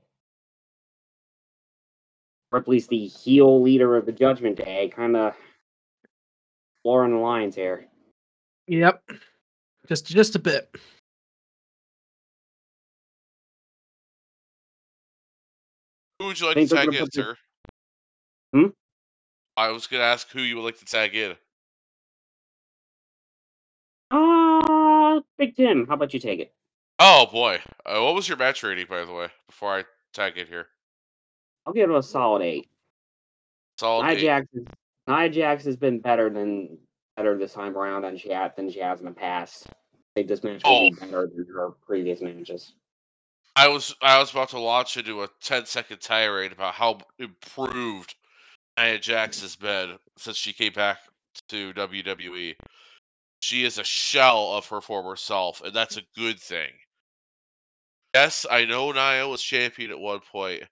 Ripley's 2.52 2.86
the 2.86 3.06
heel 3.06 3.62
leader 3.62 3.96
of 3.96 4.06
the 4.06 4.12
Judgment 4.12 4.56
Day, 4.56 4.90
kind 4.94 5.16
of 5.16 5.34
blurring 6.84 7.12
the 7.12 7.18
lines 7.18 7.54
here. 7.54 7.86
Yep. 8.68 9.02
Just 9.88 10.06
just 10.06 10.34
a 10.34 10.38
bit. 10.38 10.68
Who 16.18 16.26
would 16.26 16.40
you 16.40 16.46
like 16.46 16.54
Think 16.56 16.70
to 16.70 16.76
tag 16.76 16.94
in, 16.94 17.10
sir? 17.10 17.36
Hmm? 18.52 18.66
I 19.56 19.70
was 19.70 19.86
gonna 19.86 20.02
ask 20.02 20.30
who 20.30 20.40
you 20.40 20.56
would 20.56 20.64
like 20.64 20.78
to 20.78 20.84
tag 20.84 21.14
in. 21.14 21.36
Uh, 24.10 25.20
Big 25.38 25.56
Tim, 25.56 25.86
how 25.86 25.94
about 25.94 26.14
you 26.14 26.20
take 26.20 26.40
it? 26.40 26.52
Oh 26.98 27.26
boy, 27.30 27.60
uh, 27.84 28.00
what 28.00 28.14
was 28.14 28.28
your 28.28 28.38
match 28.38 28.62
rating, 28.62 28.86
by 28.88 29.04
the 29.04 29.12
way? 29.12 29.28
Before 29.46 29.76
I 29.76 29.84
tag 30.14 30.38
in 30.38 30.46
here, 30.46 30.68
I'll 31.66 31.72
give 31.72 31.90
it 31.90 31.96
a 31.96 32.02
solid 32.02 32.42
eight. 32.42 32.68
solid 33.78 34.06
Nia 34.06 34.12
eight. 34.14 34.20
Jax, 34.20 34.46
is, 34.54 34.64
Nia 35.06 35.28
Jax 35.28 35.64
has 35.64 35.76
been 35.76 36.00
better 36.00 36.30
than 36.30 36.78
better 37.16 37.36
this 37.36 37.52
time 37.52 37.76
around 37.76 38.02
than 38.02 38.16
she 38.16 38.30
had 38.30 38.56
than 38.56 38.70
she 38.70 38.80
has 38.80 39.00
in 39.00 39.06
the 39.06 39.12
past. 39.12 39.66
I 39.68 39.72
think 40.14 40.28
this 40.28 40.42
match 40.42 40.62
will 40.64 40.90
be 40.90 40.96
better 40.98 41.26
than 41.26 41.46
her 41.54 41.72
previous 41.86 42.22
matches. 42.22 42.72
I 43.56 43.68
was 43.68 43.94
I 44.00 44.18
was 44.18 44.30
about 44.30 44.50
to 44.50 44.58
launch 44.58 44.96
into 44.96 45.22
a 45.22 45.28
10 45.42 45.66
second 45.66 46.00
tirade 46.00 46.52
about 46.52 46.74
how 46.74 46.98
improved 47.18 48.14
Nia 48.78 48.98
Jax 48.98 49.42
has 49.42 49.56
been 49.56 49.98
since 50.16 50.36
she 50.36 50.54
came 50.54 50.72
back 50.72 50.98
to 51.48 51.74
WWE. 51.74 52.54
She 53.40 53.64
is 53.64 53.78
a 53.78 53.84
shell 53.84 54.54
of 54.54 54.66
her 54.68 54.80
former 54.80 55.16
self, 55.16 55.62
and 55.62 55.74
that's 55.74 55.98
a 55.98 56.02
good 56.16 56.40
thing. 56.40 56.70
Yes, 58.16 58.46
I 58.50 58.64
know 58.64 58.92
Nia 58.92 59.28
was 59.28 59.42
champion 59.42 59.90
at 59.90 59.98
one 59.98 60.20
point. 60.20 60.62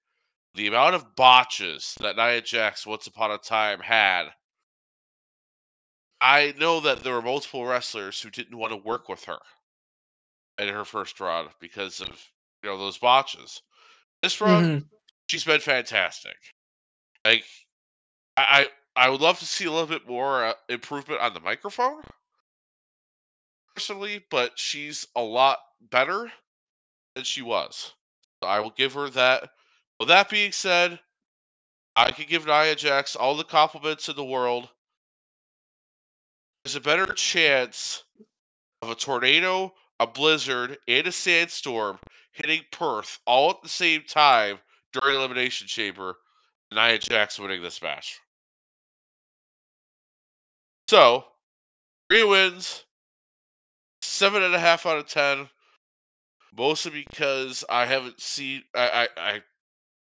The 0.55 0.67
amount 0.69 0.95
of 0.95 1.15
botches 1.17 1.97
that 2.01 2.17
Nia 2.17 2.41
Jax 2.43 2.87
once 2.87 3.07
upon 3.07 3.31
a 3.33 3.39
time 3.39 3.81
had, 3.81 4.35
I 6.21 6.51
know 6.57 6.81
that 6.81 7.05
there 7.05 7.13
were 7.13 7.23
multiple 7.23 7.65
wrestlers 7.65 8.21
who 8.23 8.31
didn't 8.31 8.59
want 8.59 8.73
to 8.73 8.77
work 8.77 9.09
with 9.09 9.27
her 9.27 9.39
in 10.59 10.69
her 10.69 10.85
first 10.85 11.21
run 11.21 11.49
because 11.61 12.01
of 12.01 12.33
you 12.63 12.71
know 12.71 12.79
those 12.79 12.99
botches. 12.99 13.63
This 14.23 14.41
run, 14.41 14.65
Mhm. 14.65 14.89
she's 15.29 15.45
been 15.45 15.61
fantastic. 15.61 16.37
Like, 17.25 17.47
I 18.37 18.71
I 18.97 19.07
I 19.07 19.11
would 19.11 19.21
love 19.23 19.39
to 19.41 19.47
see 19.47 19.67
a 19.67 19.73
little 19.73 19.87
bit 19.89 20.09
more 20.09 20.45
uh, 20.47 20.55
improvement 20.69 21.21
on 21.21 21.35
the 21.35 21.41
microphone, 21.41 22.05
personally, 23.75 24.25
but 24.31 24.59
she's 24.59 25.07
a 25.15 25.23
lot 25.23 25.59
better 25.81 26.33
than 27.15 27.25
she 27.25 27.43
was. 27.43 27.93
So 28.43 28.49
I 28.49 28.61
will 28.61 28.71
give 28.71 28.95
her 28.95 29.09
that. 29.11 29.51
With 29.99 30.09
that 30.09 30.29
being 30.29 30.53
said, 30.53 30.99
I 31.97 32.11
can 32.11 32.27
give 32.29 32.47
Nia 32.47 32.75
Jax 32.75 33.15
all 33.15 33.37
the 33.37 33.45
compliments 33.45 34.09
in 34.09 34.17
the 34.17 34.25
world. 34.25 34.69
There's 36.65 36.77
a 36.77 36.81
better 36.81 37.13
chance 37.13 38.03
of 38.83 38.91
a 38.91 38.95
tornado, 38.95 39.73
a 40.01 40.07
blizzard, 40.07 40.79
and 40.89 41.07
a 41.07 41.13
sandstorm 41.13 41.99
hitting 42.33 42.63
Perth 42.73 43.21
all 43.27 43.51
at 43.51 43.63
the 43.63 43.69
same 43.69 44.03
time 44.03 44.59
during 44.93 45.17
Elimination 45.17 45.69
Chamber 45.69 46.17
than 46.71 46.85
Nia 46.85 46.99
Jax 46.99 47.39
winning 47.39 47.63
this 47.63 47.81
match. 47.81 48.19
So, 50.89 51.25
three 52.11 52.25
wins, 52.25 52.85
seven 54.03 54.43
and 54.43 54.55
a 54.55 54.59
half 54.59 54.85
out 54.85 54.99
of 54.99 55.07
ten. 55.07 55.49
Mostly 56.57 57.05
because 57.09 57.65
I 57.69 57.85
haven't 57.87 58.21
seen 58.21 58.63
I 58.75 59.09
I, 59.17 59.21
I 59.35 59.43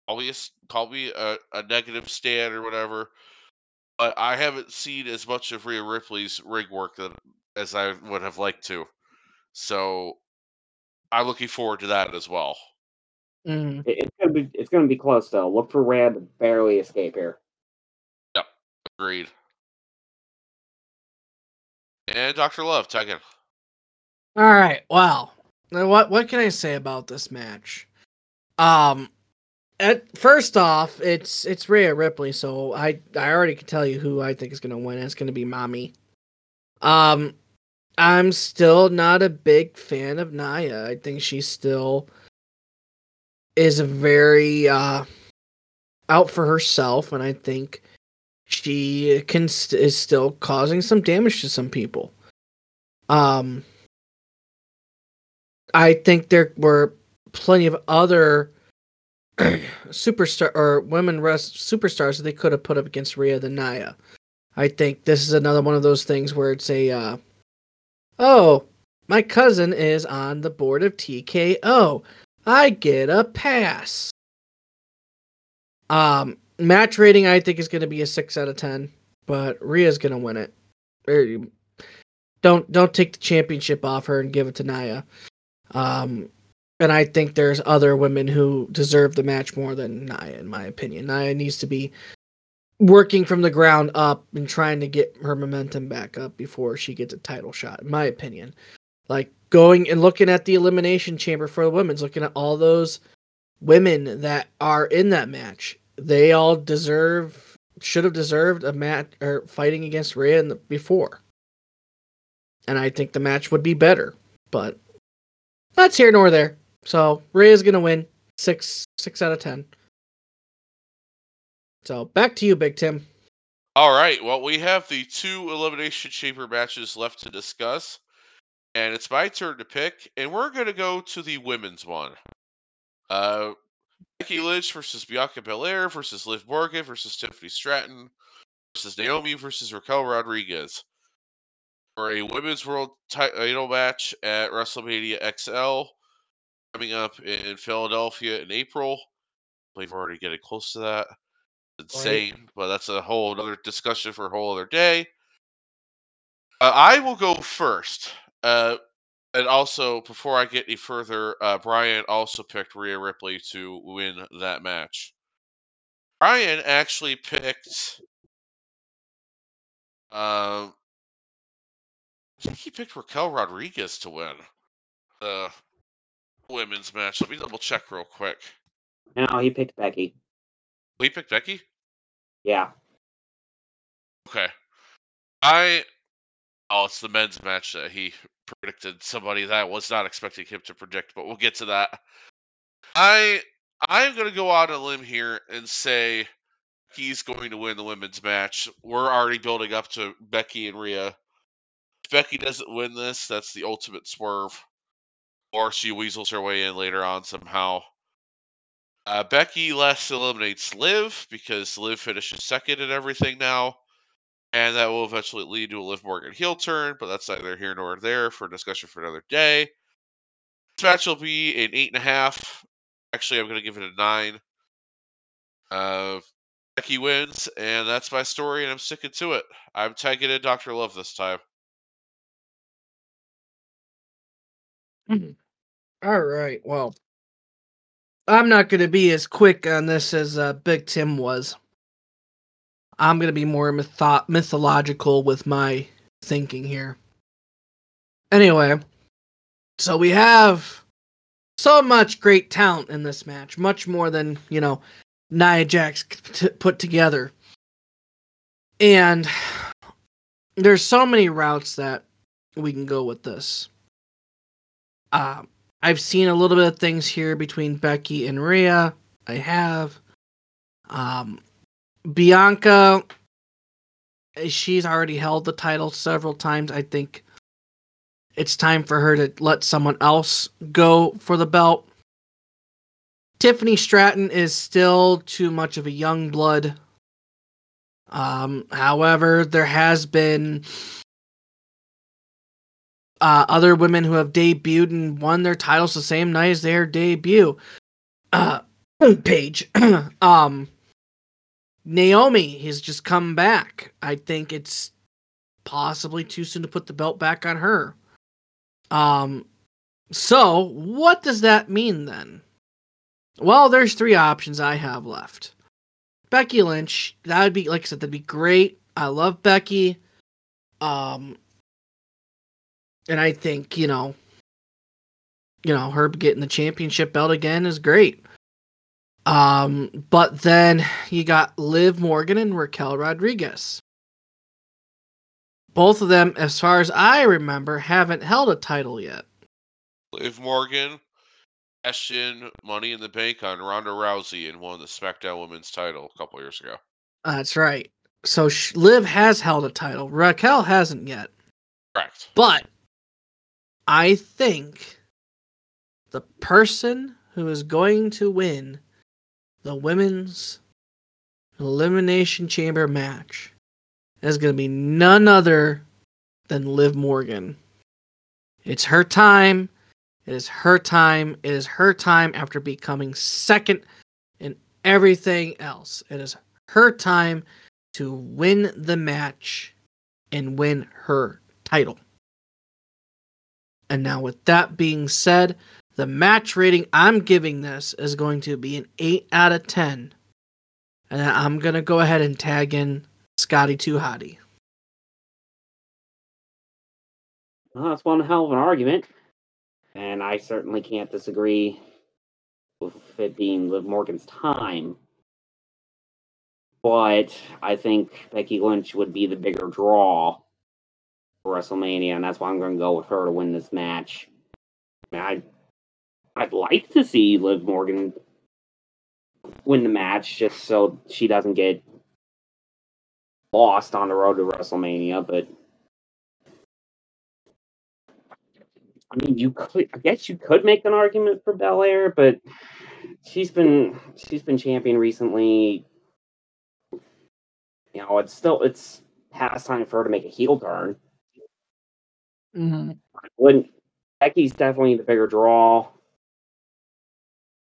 always 0.07 0.51
call 0.69 0.89
me 0.89 1.11
a, 1.15 1.37
a 1.53 1.63
negative 1.63 2.09
stand 2.09 2.53
or 2.53 2.61
whatever, 2.61 3.09
but 3.97 4.13
I 4.17 4.35
haven't 4.35 4.71
seen 4.71 5.07
as 5.07 5.27
much 5.27 5.51
of 5.51 5.65
Rhea 5.65 5.83
Ripley's 5.83 6.41
ring 6.45 6.67
work 6.71 6.95
than, 6.97 7.13
as 7.55 7.75
I 7.75 7.93
would 7.93 8.21
have 8.21 8.37
liked 8.37 8.65
to. 8.67 8.85
So 9.53 10.17
I'm 11.11 11.27
looking 11.27 11.47
forward 11.47 11.79
to 11.81 11.87
that 11.87 12.13
as 12.15 12.27
well. 12.27 12.57
Mhm. 13.47 13.85
It, 13.87 13.99
it's 13.99 14.11
gonna 14.19 14.33
be 14.33 14.49
it's 14.53 14.69
gonna 14.69 14.87
be 14.87 14.97
close 14.97 15.29
though. 15.29 15.49
Look 15.49 15.71
for 15.71 15.83
Red 15.83 16.13
to 16.15 16.19
barely 16.21 16.79
escape 16.79 17.15
here. 17.15 17.39
Yep, 18.35 18.45
agreed. 18.97 19.27
And 22.09 22.35
Dr. 22.35 22.63
Love, 22.63 22.87
tag 22.87 23.09
in. 23.09 23.17
All 24.35 24.43
right. 24.43 24.81
Well, 24.89 25.33
now 25.37 25.42
what 25.73 26.09
what 26.09 26.29
can 26.29 26.39
I 26.39 26.49
say 26.49 26.75
about 26.75 27.07
this 27.07 27.31
match? 27.31 27.87
Um, 28.57 29.09
at 29.79 30.17
first 30.17 30.55
off, 30.57 31.01
it's 31.01 31.45
it's 31.45 31.69
Rhea 31.69 31.93
Ripley, 31.93 32.31
so 32.31 32.73
I 32.73 32.99
I 33.15 33.31
already 33.31 33.55
can 33.55 33.67
tell 33.67 33.85
you 33.85 33.99
who 33.99 34.21
I 34.21 34.33
think 34.33 34.53
is 34.53 34.59
gonna 34.59 34.77
win. 34.77 34.99
It's 34.99 35.15
gonna 35.15 35.31
be 35.31 35.45
Mommy. 35.45 35.93
Um, 36.81 37.33
I'm 37.97 38.31
still 38.31 38.89
not 38.89 39.21
a 39.21 39.29
big 39.29 39.77
fan 39.77 40.19
of 40.19 40.33
Nia. 40.33 40.87
I 40.87 40.95
think 40.95 41.21
she 41.21 41.41
still 41.41 42.07
is 43.55 43.79
very 43.79 44.67
uh 44.67 45.05
out 46.09 46.29
for 46.29 46.45
herself, 46.45 47.11
and 47.11 47.23
I 47.23 47.33
think 47.33 47.81
she 48.45 49.21
can 49.27 49.47
st- 49.47 49.81
is 49.81 49.97
still 49.97 50.31
causing 50.31 50.81
some 50.81 51.01
damage 51.01 51.41
to 51.41 51.49
some 51.49 51.69
people. 51.69 52.13
Um, 53.09 53.63
I 55.73 55.93
think 55.93 56.29
there 56.29 56.53
were 56.57 56.93
plenty 57.31 57.65
of 57.65 57.75
other 57.87 58.51
superstar 59.89 60.51
or 60.55 60.81
women 60.81 61.19
rest 61.19 61.55
superstars 61.55 62.17
that 62.17 62.23
they 62.23 62.33
could 62.33 62.51
have 62.51 62.63
put 62.63 62.77
up 62.77 62.85
against 62.85 63.17
Rhea 63.17 63.39
than 63.39 63.55
Nia. 63.55 63.95
I 64.55 64.67
think 64.67 65.05
this 65.05 65.23
is 65.23 65.33
another 65.33 65.61
one 65.61 65.75
of 65.75 65.83
those 65.83 66.03
things 66.03 66.35
where 66.35 66.51
it's 66.51 66.69
a, 66.69 66.91
uh, 66.91 67.17
oh, 68.19 68.65
my 69.07 69.21
cousin 69.21 69.73
is 69.73 70.05
on 70.05 70.41
the 70.41 70.49
board 70.49 70.83
of 70.83 70.95
TKO. 70.95 72.03
I 72.45 72.69
get 72.69 73.09
a 73.09 73.23
pass. 73.23 74.11
Um, 75.89 76.37
match 76.59 76.97
rating 76.97 77.27
I 77.27 77.39
think 77.39 77.59
is 77.59 77.67
going 77.67 77.81
to 77.81 77.87
be 77.87 78.01
a 78.01 78.07
six 78.07 78.37
out 78.37 78.47
of 78.47 78.55
ten, 78.55 78.91
but 79.25 79.57
Rhea's 79.61 79.97
going 79.97 80.11
to 80.11 80.17
win 80.17 80.37
it. 80.37 80.53
Don't 82.41 82.71
don't 82.71 82.93
take 82.93 83.13
the 83.13 83.19
championship 83.19 83.83
off 83.83 84.05
her 84.05 84.19
and 84.19 84.33
give 84.33 84.47
it 84.47 84.55
to 84.55 84.63
Nia. 84.63 85.05
Um, 85.73 86.29
and 86.79 86.91
I 86.91 87.05
think 87.05 87.35
there's 87.35 87.61
other 87.65 87.95
women 87.95 88.27
who 88.27 88.67
deserve 88.71 89.15
the 89.15 89.23
match 89.23 89.55
more 89.55 89.75
than 89.75 90.05
Nia, 90.05 90.39
in 90.39 90.47
my 90.47 90.63
opinion. 90.63 91.07
Nia 91.07 91.33
needs 91.33 91.57
to 91.59 91.67
be 91.67 91.91
working 92.79 93.23
from 93.23 93.41
the 93.41 93.51
ground 93.51 93.91
up 93.95 94.25
and 94.35 94.47
trying 94.47 94.79
to 94.79 94.87
get 94.87 95.15
her 95.21 95.35
momentum 95.35 95.87
back 95.87 96.17
up 96.17 96.35
before 96.35 96.75
she 96.75 96.93
gets 96.93 97.13
a 97.13 97.17
title 97.17 97.51
shot, 97.51 97.81
in 97.81 97.89
my 97.89 98.03
opinion. 98.03 98.53
Like 99.07 99.31
going 99.49 99.89
and 99.89 100.01
looking 100.01 100.29
at 100.29 100.45
the 100.45 100.55
elimination 100.55 101.17
chamber 101.17 101.47
for 101.47 101.63
the 101.63 101.69
women's, 101.69 102.01
looking 102.01 102.23
at 102.23 102.31
all 102.35 102.57
those 102.57 102.99
women 103.61 104.21
that 104.21 104.47
are 104.59 104.85
in 104.87 105.09
that 105.11 105.29
match. 105.29 105.79
They 105.95 106.31
all 106.31 106.55
deserve 106.55 107.57
should 107.81 108.03
have 108.03 108.13
deserved 108.13 108.63
a 108.63 108.73
match 108.73 109.07
or 109.21 109.41
fighting 109.47 109.83
against 109.83 110.15
Rhea 110.15 110.39
in 110.39 110.47
the, 110.47 110.55
before. 110.55 111.21
And 112.67 112.77
I 112.77 112.89
think 112.89 113.11
the 113.11 113.19
match 113.19 113.51
would 113.51 113.63
be 113.63 113.73
better, 113.73 114.15
but 114.51 114.79
that's 115.73 115.97
here 115.97 116.11
nor 116.11 116.29
there. 116.29 116.57
So 116.85 117.21
Rhea 117.33 117.51
is 117.51 117.63
gonna 117.63 117.79
win 117.79 118.05
six 118.37 118.85
six 118.97 119.21
out 119.21 119.31
of 119.31 119.39
ten. 119.39 119.65
So 121.85 122.05
back 122.05 122.35
to 122.37 122.45
you, 122.45 122.55
Big 122.55 122.75
Tim. 122.75 123.05
All 123.75 123.95
right. 123.95 124.23
Well, 124.23 124.41
we 124.41 124.59
have 124.59 124.87
the 124.87 125.03
two 125.05 125.49
Elimination 125.49 126.11
Chamber 126.11 126.47
matches 126.47 126.95
left 126.95 127.21
to 127.23 127.29
discuss. 127.29 127.99
And 128.75 128.93
it's 128.93 129.09
my 129.09 129.27
turn 129.27 129.57
to 129.57 129.65
pick. 129.65 130.11
And 130.15 130.31
we're 130.31 130.51
to 130.51 130.73
go 130.73 131.01
to 131.01 131.21
the 131.21 131.39
women's 131.39 131.85
one. 131.85 132.11
Uh, 133.09 133.53
Becky 134.19 134.39
Lynch 134.39 134.71
versus 134.73 135.05
Bianca 135.05 135.41
Belair 135.41 135.89
versus 135.89 136.25
Liv 136.25 136.47
Morgan 136.47 136.83
versus 136.83 137.17
Tiffany 137.17 137.49
Stratton 137.49 138.09
versus 138.75 138.97
Naomi 138.97 139.33
versus 139.33 139.73
Raquel 139.73 140.05
Rodriguez 140.05 140.83
for 141.95 142.11
a 142.11 142.21
women's 142.21 142.65
world 142.65 142.91
title 143.09 143.67
match 143.67 144.15
at 144.23 144.51
WrestleMania 144.51 145.19
XL 145.37 145.89
coming 146.73 146.93
up 146.93 147.19
in 147.19 147.57
Philadelphia 147.57 148.41
in 148.41 148.51
April. 148.51 148.93
I 148.95 149.69
believe 149.75 149.91
we're 149.91 149.99
already 149.99 150.19
getting 150.19 150.39
close 150.43 150.73
to 150.73 150.79
that. 150.79 151.07
insane, 151.79 152.47
but 152.55 152.67
that's 152.67 152.89
a 152.89 153.01
whole 153.01 153.39
other 153.39 153.57
discussion 153.63 154.13
for 154.13 154.25
a 154.25 154.29
whole 154.29 154.53
other 154.53 154.65
day. 154.65 155.07
Uh, 156.61 156.71
I 156.73 156.99
will 156.99 157.15
go 157.15 157.35
first. 157.35 158.11
Uh, 158.41 158.77
and 159.33 159.47
also, 159.47 160.01
before 160.01 160.37
I 160.37 160.45
get 160.45 160.65
any 160.67 160.75
further, 160.75 161.35
uh, 161.41 161.57
Brian 161.57 162.05
also 162.07 162.43
picked 162.43 162.75
Rhea 162.75 162.97
Ripley 162.97 163.39
to 163.51 163.81
win 163.83 164.25
that 164.39 164.61
match. 164.61 165.13
Brian 166.19 166.61
actually 166.65 167.15
picked. 167.15 168.01
Uh, 170.11 170.69
I 172.43 172.49
think 172.49 172.57
he 172.57 172.71
picked 172.71 172.95
Raquel 172.95 173.31
Rodriguez 173.31 173.99
to 173.99 174.09
win 174.09 174.33
the 175.21 175.49
women's 176.49 176.93
match. 176.93 177.21
Let 177.21 177.29
me 177.29 177.37
double 177.37 177.57
check 177.57 177.89
real 177.89 178.03
quick. 178.03 178.37
No, 179.15 179.39
he 179.39 179.49
picked 179.49 179.75
Becky. 179.77 180.15
We 180.99 181.09
picked 181.09 181.29
Becky. 181.29 181.61
Yeah. 182.43 182.69
Okay. 184.27 184.47
I. 185.41 185.85
Oh, 186.69 186.85
it's 186.85 186.99
the 186.99 187.09
men's 187.09 187.41
match 187.43 187.73
that 187.73 187.91
he 187.91 188.13
predicted. 188.45 189.01
Somebody 189.03 189.45
that 189.45 189.53
I 189.53 189.63
was 189.63 189.89
not 189.89 190.05
expecting 190.05 190.45
him 190.45 190.61
to 190.65 190.73
predict, 190.73 191.15
but 191.15 191.25
we'll 191.25 191.35
get 191.35 191.55
to 191.55 191.65
that. 191.65 191.99
I 192.95 193.41
I'm 193.87 194.15
gonna 194.15 194.31
go 194.31 194.51
out 194.51 194.69
on 194.69 194.79
a 194.79 194.83
limb 194.83 195.03
here 195.03 195.39
and 195.49 195.67
say 195.67 196.27
he's 196.95 197.21
going 197.21 197.51
to 197.51 197.57
win 197.57 197.77
the 197.77 197.83
women's 197.83 198.21
match. 198.23 198.69
We're 198.83 199.11
already 199.11 199.39
building 199.39 199.73
up 199.73 199.87
to 199.89 200.13
Becky 200.19 200.67
and 200.67 200.79
Rhea. 200.79 201.15
Becky 202.11 202.37
doesn't 202.37 202.73
win 202.73 202.93
this, 202.93 203.27
that's 203.27 203.53
the 203.53 203.63
ultimate 203.63 204.07
swerve. 204.07 204.63
Or 205.51 205.71
she 205.71 205.91
weasels 205.91 206.29
her 206.31 206.41
way 206.41 206.63
in 206.63 206.75
later 206.75 207.03
on 207.03 207.23
somehow. 207.23 207.81
Uh, 209.05 209.23
Becky 209.23 209.73
less 209.73 210.11
eliminates 210.11 210.73
Liv 210.73 211.27
because 211.29 211.77
Liv 211.77 211.99
finishes 211.99 212.43
second 212.43 212.81
and 212.81 212.91
everything 212.91 213.37
now. 213.37 213.77
And 214.53 214.75
that 214.75 214.87
will 214.87 215.05
eventually 215.05 215.45
lead 215.45 215.71
to 215.71 215.79
a 215.79 215.83
Liv 215.83 216.03
Morgan 216.03 216.31
heel 216.31 216.55
turn, 216.55 216.95
but 216.99 217.07
that's 217.07 217.27
neither 217.27 217.57
here 217.57 217.73
nor 217.73 217.99
there 217.99 218.29
for 218.29 218.47
discussion 218.47 218.87
for 218.87 219.01
another 219.01 219.23
day. 219.27 219.67
This 220.77 220.83
match 220.83 221.07
will 221.07 221.15
be 221.15 221.63
an 221.63 221.71
eight 221.73 221.89
and 221.93 222.01
a 222.01 222.05
half. 222.05 222.63
Actually, 223.13 223.39
I'm 223.39 223.47
going 223.47 223.59
to 223.59 223.65
give 223.65 223.77
it 223.77 223.83
a 223.83 223.95
nine. 223.95 224.39
Uh, 225.71 226.19
Becky 226.75 226.99
wins, 226.99 227.47
and 227.57 227.87
that's 227.87 228.11
my 228.11 228.23
story, 228.23 228.63
and 228.63 228.71
I'm 228.71 228.79
sticking 228.79 229.11
to 229.11 229.33
it. 229.33 229.45
I'm 229.75 229.93
tagging 229.93 230.29
in 230.29 230.41
Dr. 230.41 230.73
Love 230.73 230.93
this 230.93 231.13
time. 231.13 231.39
All 236.03 236.21
right. 236.21 236.61
Well, 236.65 236.95
I'm 238.27 238.49
not 238.49 238.69
going 238.69 238.81
to 238.81 238.87
be 238.87 239.11
as 239.11 239.27
quick 239.27 239.67
on 239.67 239.85
this 239.85 240.13
as 240.13 240.37
uh, 240.37 240.53
Big 240.53 240.85
Tim 240.85 241.17
was. 241.17 241.55
I'm 242.99 243.19
going 243.19 243.27
to 243.27 243.33
be 243.33 243.45
more 243.45 243.71
mytho- 243.71 244.27
mythological 244.29 245.23
with 245.23 245.45
my 245.45 245.87
thinking 246.21 246.63
here. 246.63 246.97
Anyway, 248.31 248.79
so 249.77 249.97
we 249.97 250.09
have 250.09 250.83
so 251.57 251.81
much 251.81 252.19
great 252.19 252.49
talent 252.49 252.89
in 252.89 253.03
this 253.03 253.25
match, 253.25 253.57
much 253.57 253.87
more 253.87 254.09
than, 254.09 254.37
you 254.49 254.61
know, 254.61 254.81
Nia 255.29 255.65
Jax 255.65 256.03
put 256.59 256.79
together. 256.79 257.31
And 258.79 259.27
there's 260.55 260.83
so 260.83 261.05
many 261.05 261.29
routes 261.29 261.75
that 261.75 262.03
we 262.55 262.71
can 262.71 262.85
go 262.85 263.03
with 263.03 263.23
this. 263.23 263.69
Um, 265.13 265.47
I've 265.83 265.99
seen 265.99 266.27
a 266.27 266.33
little 266.33 266.57
bit 266.57 266.73
of 266.73 266.79
things 266.79 267.07
here 267.07 267.35
between 267.35 267.75
Becky 267.75 268.27
and 268.27 268.43
Rhea. 268.43 268.93
I 269.27 269.33
have. 269.35 269.99
Um, 270.89 271.39
Bianca, 272.13 273.03
she's 274.47 274.85
already 274.85 275.17
held 275.17 275.45
the 275.45 275.51
title 275.53 275.91
several 275.91 276.33
times. 276.33 276.71
I 276.71 276.81
think 276.81 277.23
it's 278.35 278.57
time 278.57 278.83
for 278.83 278.99
her 278.99 279.15
to 279.15 279.31
let 279.39 279.63
someone 279.63 279.97
else 280.01 280.49
go 280.71 281.11
for 281.19 281.37
the 281.37 281.45
belt. 281.45 281.87
Tiffany 283.39 283.75
Stratton 283.75 284.31
is 284.31 284.55
still 284.55 285.21
too 285.25 285.51
much 285.51 285.77
of 285.77 285.85
a 285.85 285.91
young 285.91 286.29
blood. 286.29 286.79
Um, 288.09 288.65
however, 288.71 289.45
there 289.45 289.65
has 289.65 290.05
been 290.05 290.63
uh, 293.23 293.45
other 293.47 293.73
women 293.73 294.03
who 294.03 294.11
have 294.11 294.33
debuted 294.33 294.89
and 294.89 295.17
won 295.21 295.43
their 295.43 295.55
titles 295.55 295.93
the 295.93 296.01
same 296.01 296.33
night 296.33 296.49
as 296.49 296.61
their 296.61 296.85
debut. 296.85 297.57
Uh, 298.33 298.59
Paige, 299.23 299.71
um, 300.21 300.67
Naomi 301.85 302.57
has 302.59 302.81
just 302.81 303.05
come 303.05 303.33
back. 303.33 303.93
I 304.01 304.17
think 304.17 304.51
it's 304.51 304.91
possibly 305.63 306.25
too 306.25 306.43
soon 306.43 306.63
to 306.63 306.67
put 306.67 306.85
the 306.85 306.91
belt 306.91 307.17
back 307.17 307.45
on 307.45 307.55
her. 307.55 307.95
Um, 308.91 309.45
so 310.11 310.59
what 310.59 311.23
does 311.23 311.39
that 311.41 311.69
mean 311.69 312.03
then? 312.03 312.41
Well, 313.39 313.69
there's 313.69 313.93
three 313.93 314.15
options 314.15 314.59
I 314.59 314.75
have 314.75 315.05
left. 315.05 315.55
Becky 316.29 316.61
Lynch, 316.61 317.15
that 317.23 317.41
would 317.41 317.53
be 317.53 317.69
like 317.69 317.83
I 317.83 317.85
said, 317.85 318.01
that'd 318.01 318.11
be 318.11 318.19
great. 318.19 318.81
I 318.97 319.07
love 319.07 319.41
Becky. 319.41 319.97
Um, 320.81 321.37
and 323.07 323.19
I 323.19 323.31
think, 323.31 323.77
you 323.77 323.87
know, 323.87 324.15
you 325.65 325.73
know, 325.73 325.91
Herb 325.91 326.19
getting 326.19 326.41
the 326.41 326.47
championship 326.47 327.13
belt 327.13 327.31
again 327.31 327.65
is 327.65 327.79
great. 327.79 328.25
Um, 329.25 330.05
but 330.09 330.41
then 330.41 330.85
you 331.09 331.23
got 331.23 331.57
Liv 331.57 331.99
Morgan 331.99 332.37
and 332.37 332.57
Raquel 332.57 332.97
Rodriguez. 332.97 333.79
Both 335.73 336.01
of 336.01 336.09
them, 336.09 336.33
as 336.37 336.59
far 336.59 336.81
as 336.81 336.91
I 336.91 337.23
remember, 337.23 337.79
haven't 337.79 338.21
held 338.21 338.49
a 338.49 338.55
title 338.55 338.99
yet. 338.99 339.25
Liv 340.11 340.39
Morgan 340.39 340.99
cashed 341.83 342.11
in 342.11 342.49
Money 342.63 342.91
in 342.91 342.99
the 342.99 343.09
Bank 343.09 343.43
on 343.43 343.59
Ronda 343.59 343.89
Rousey 343.89 344.49
and 344.49 344.59
won 344.59 344.79
the 344.79 344.85
SmackDown 344.85 345.39
Women's 345.39 345.71
title 345.71 346.11
a 346.13 346.17
couple 346.17 346.39
years 346.39 346.59
ago. 346.61 346.75
That's 347.25 347.55
right. 347.55 347.89
So 348.25 348.49
Liv 348.75 349.05
has 349.05 349.41
held 349.41 349.65
a 349.65 349.69
title. 349.69 350.09
Raquel 350.09 350.61
hasn't 350.61 351.07
yet. 351.07 351.29
Correct. 351.95 352.29
But 352.35 352.65
I 353.87 354.15
think 354.15 354.99
the 356.11 356.21
person 356.21 357.15
who 357.33 357.47
is 357.47 357.63
going 357.63 358.11
to 358.11 358.31
win 358.31 358.79
the 359.63 359.75
women's 359.75 360.59
elimination 361.59 362.47
chamber 362.47 362.87
match 362.87 363.51
is 364.21 364.37
going 364.37 364.53
to 364.53 364.57
be 364.57 364.67
none 364.67 365.27
other 365.27 365.81
than 366.47 366.65
Liv 366.65 366.95
Morgan. 366.95 367.57
It's 368.63 368.85
her 368.85 369.03
time. 369.03 369.69
It 370.25 370.33
is 370.33 370.47
her 370.47 370.79
time. 370.79 371.35
It 371.43 371.51
is 371.51 371.65
her 371.65 371.93
time 371.93 372.31
after 372.35 372.59
becoming 372.59 373.13
second 373.13 373.81
in 374.39 374.55
everything 374.85 375.55
else. 375.59 376.03
It 376.09 376.21
is 376.21 376.37
her 376.69 376.91
time 376.91 377.43
to 377.93 378.13
win 378.13 378.71
the 378.75 378.97
match 378.97 379.75
and 380.31 380.57
win 380.57 380.87
her 380.93 381.41
title. 381.65 381.97
And 383.93 384.01
now, 384.01 384.19
with 384.19 384.43
that 384.45 384.75
being 384.75 385.07
said, 385.07 385.55
the 385.97 386.07
match 386.07 386.55
rating 386.55 386.87
I'm 386.93 387.19
giving 387.19 387.61
this 387.61 387.93
is 387.99 388.15
going 388.15 388.41
to 388.41 388.57
be 388.57 388.75
an 388.75 388.87
8 388.97 389.27
out 389.31 389.51
of 389.51 389.67
10. 389.67 390.15
And 391.11 391.21
I'm 391.21 391.59
going 391.59 391.75
to 391.75 391.81
go 391.83 391.99
ahead 391.99 392.19
and 392.19 392.39
tag 392.39 392.73
in 392.73 393.05
Scotty 393.37 393.77
Too 393.77 393.99
Hottie. 393.99 394.39
Well, 397.75 397.89
that's 397.89 398.03
one 398.03 398.19
hell 398.21 398.45
of 398.45 398.51
an 398.53 398.57
argument. 398.57 399.05
And 399.93 400.23
I 400.23 400.37
certainly 400.37 400.81
can't 400.81 401.11
disagree 401.11 401.79
with 402.81 402.95
it 403.19 403.37
being 403.37 403.69
Liv 403.69 403.85
Morgan's 403.85 404.25
time. 404.25 404.95
But 406.81 407.39
I 407.61 407.75
think 407.75 408.27
Becky 408.31 408.59
Lynch 408.59 408.95
would 408.95 409.13
be 409.13 409.27
the 409.27 409.35
bigger 409.35 409.67
draw 409.67 410.39
WrestleMania, 411.45 412.15
and 412.15 412.23
that's 412.23 412.39
why 412.39 412.49
I'm 412.49 412.59
going 412.59 412.73
to 412.73 412.79
go 412.79 412.93
with 412.93 413.07
her 413.07 413.25
to 413.25 413.31
win 413.31 413.51
this 413.51 413.71
match. 413.71 414.29
I'd, 415.11 415.43
I'd 416.35 416.53
like 416.53 416.89
to 416.91 417.03
see 417.03 417.37
Liv 417.37 417.63
Morgan 417.63 418.13
win 419.65 419.83
the 419.83 419.89
match 419.89 420.37
just 420.37 420.63
so 420.63 420.99
she 421.09 421.27
doesn't 421.27 421.53
get 421.53 421.83
lost 423.51 423.93
on 423.93 424.09
the 424.09 424.15
road 424.15 424.37
to 424.37 424.43
WrestleMania, 424.43 425.25
but 425.25 425.47
I 429.13 429.25
mean, 429.25 429.37
you 429.37 429.51
could. 429.51 429.89
I 429.93 429.99
guess 429.99 430.27
you 430.27 430.37
could 430.37 430.65
make 430.65 430.85
an 430.85 430.93
argument 430.93 431.43
for 431.43 431.53
Belair, 431.53 432.09
but 432.09 432.39
she's 433.25 433.51
been 433.51 433.99
she's 434.15 434.41
been 434.41 434.57
champion 434.57 434.97
recently. 434.97 435.85
You 437.93 438.01
know, 438.01 438.17
it's 438.17 438.33
still 438.33 438.61
it's 438.63 439.01
past 439.31 439.67
time 439.67 439.85
for 439.85 439.99
her 439.99 440.03
to 440.05 440.09
make 440.09 440.25
a 440.25 440.29
heel 440.29 440.59
turn. 440.59 440.95
Mm-hmm. 442.55 442.91
When 443.35 443.69
Becky's 444.19 444.53
definitely 444.53 444.95
the 444.95 445.03
bigger 445.03 445.27
draw. 445.27 445.87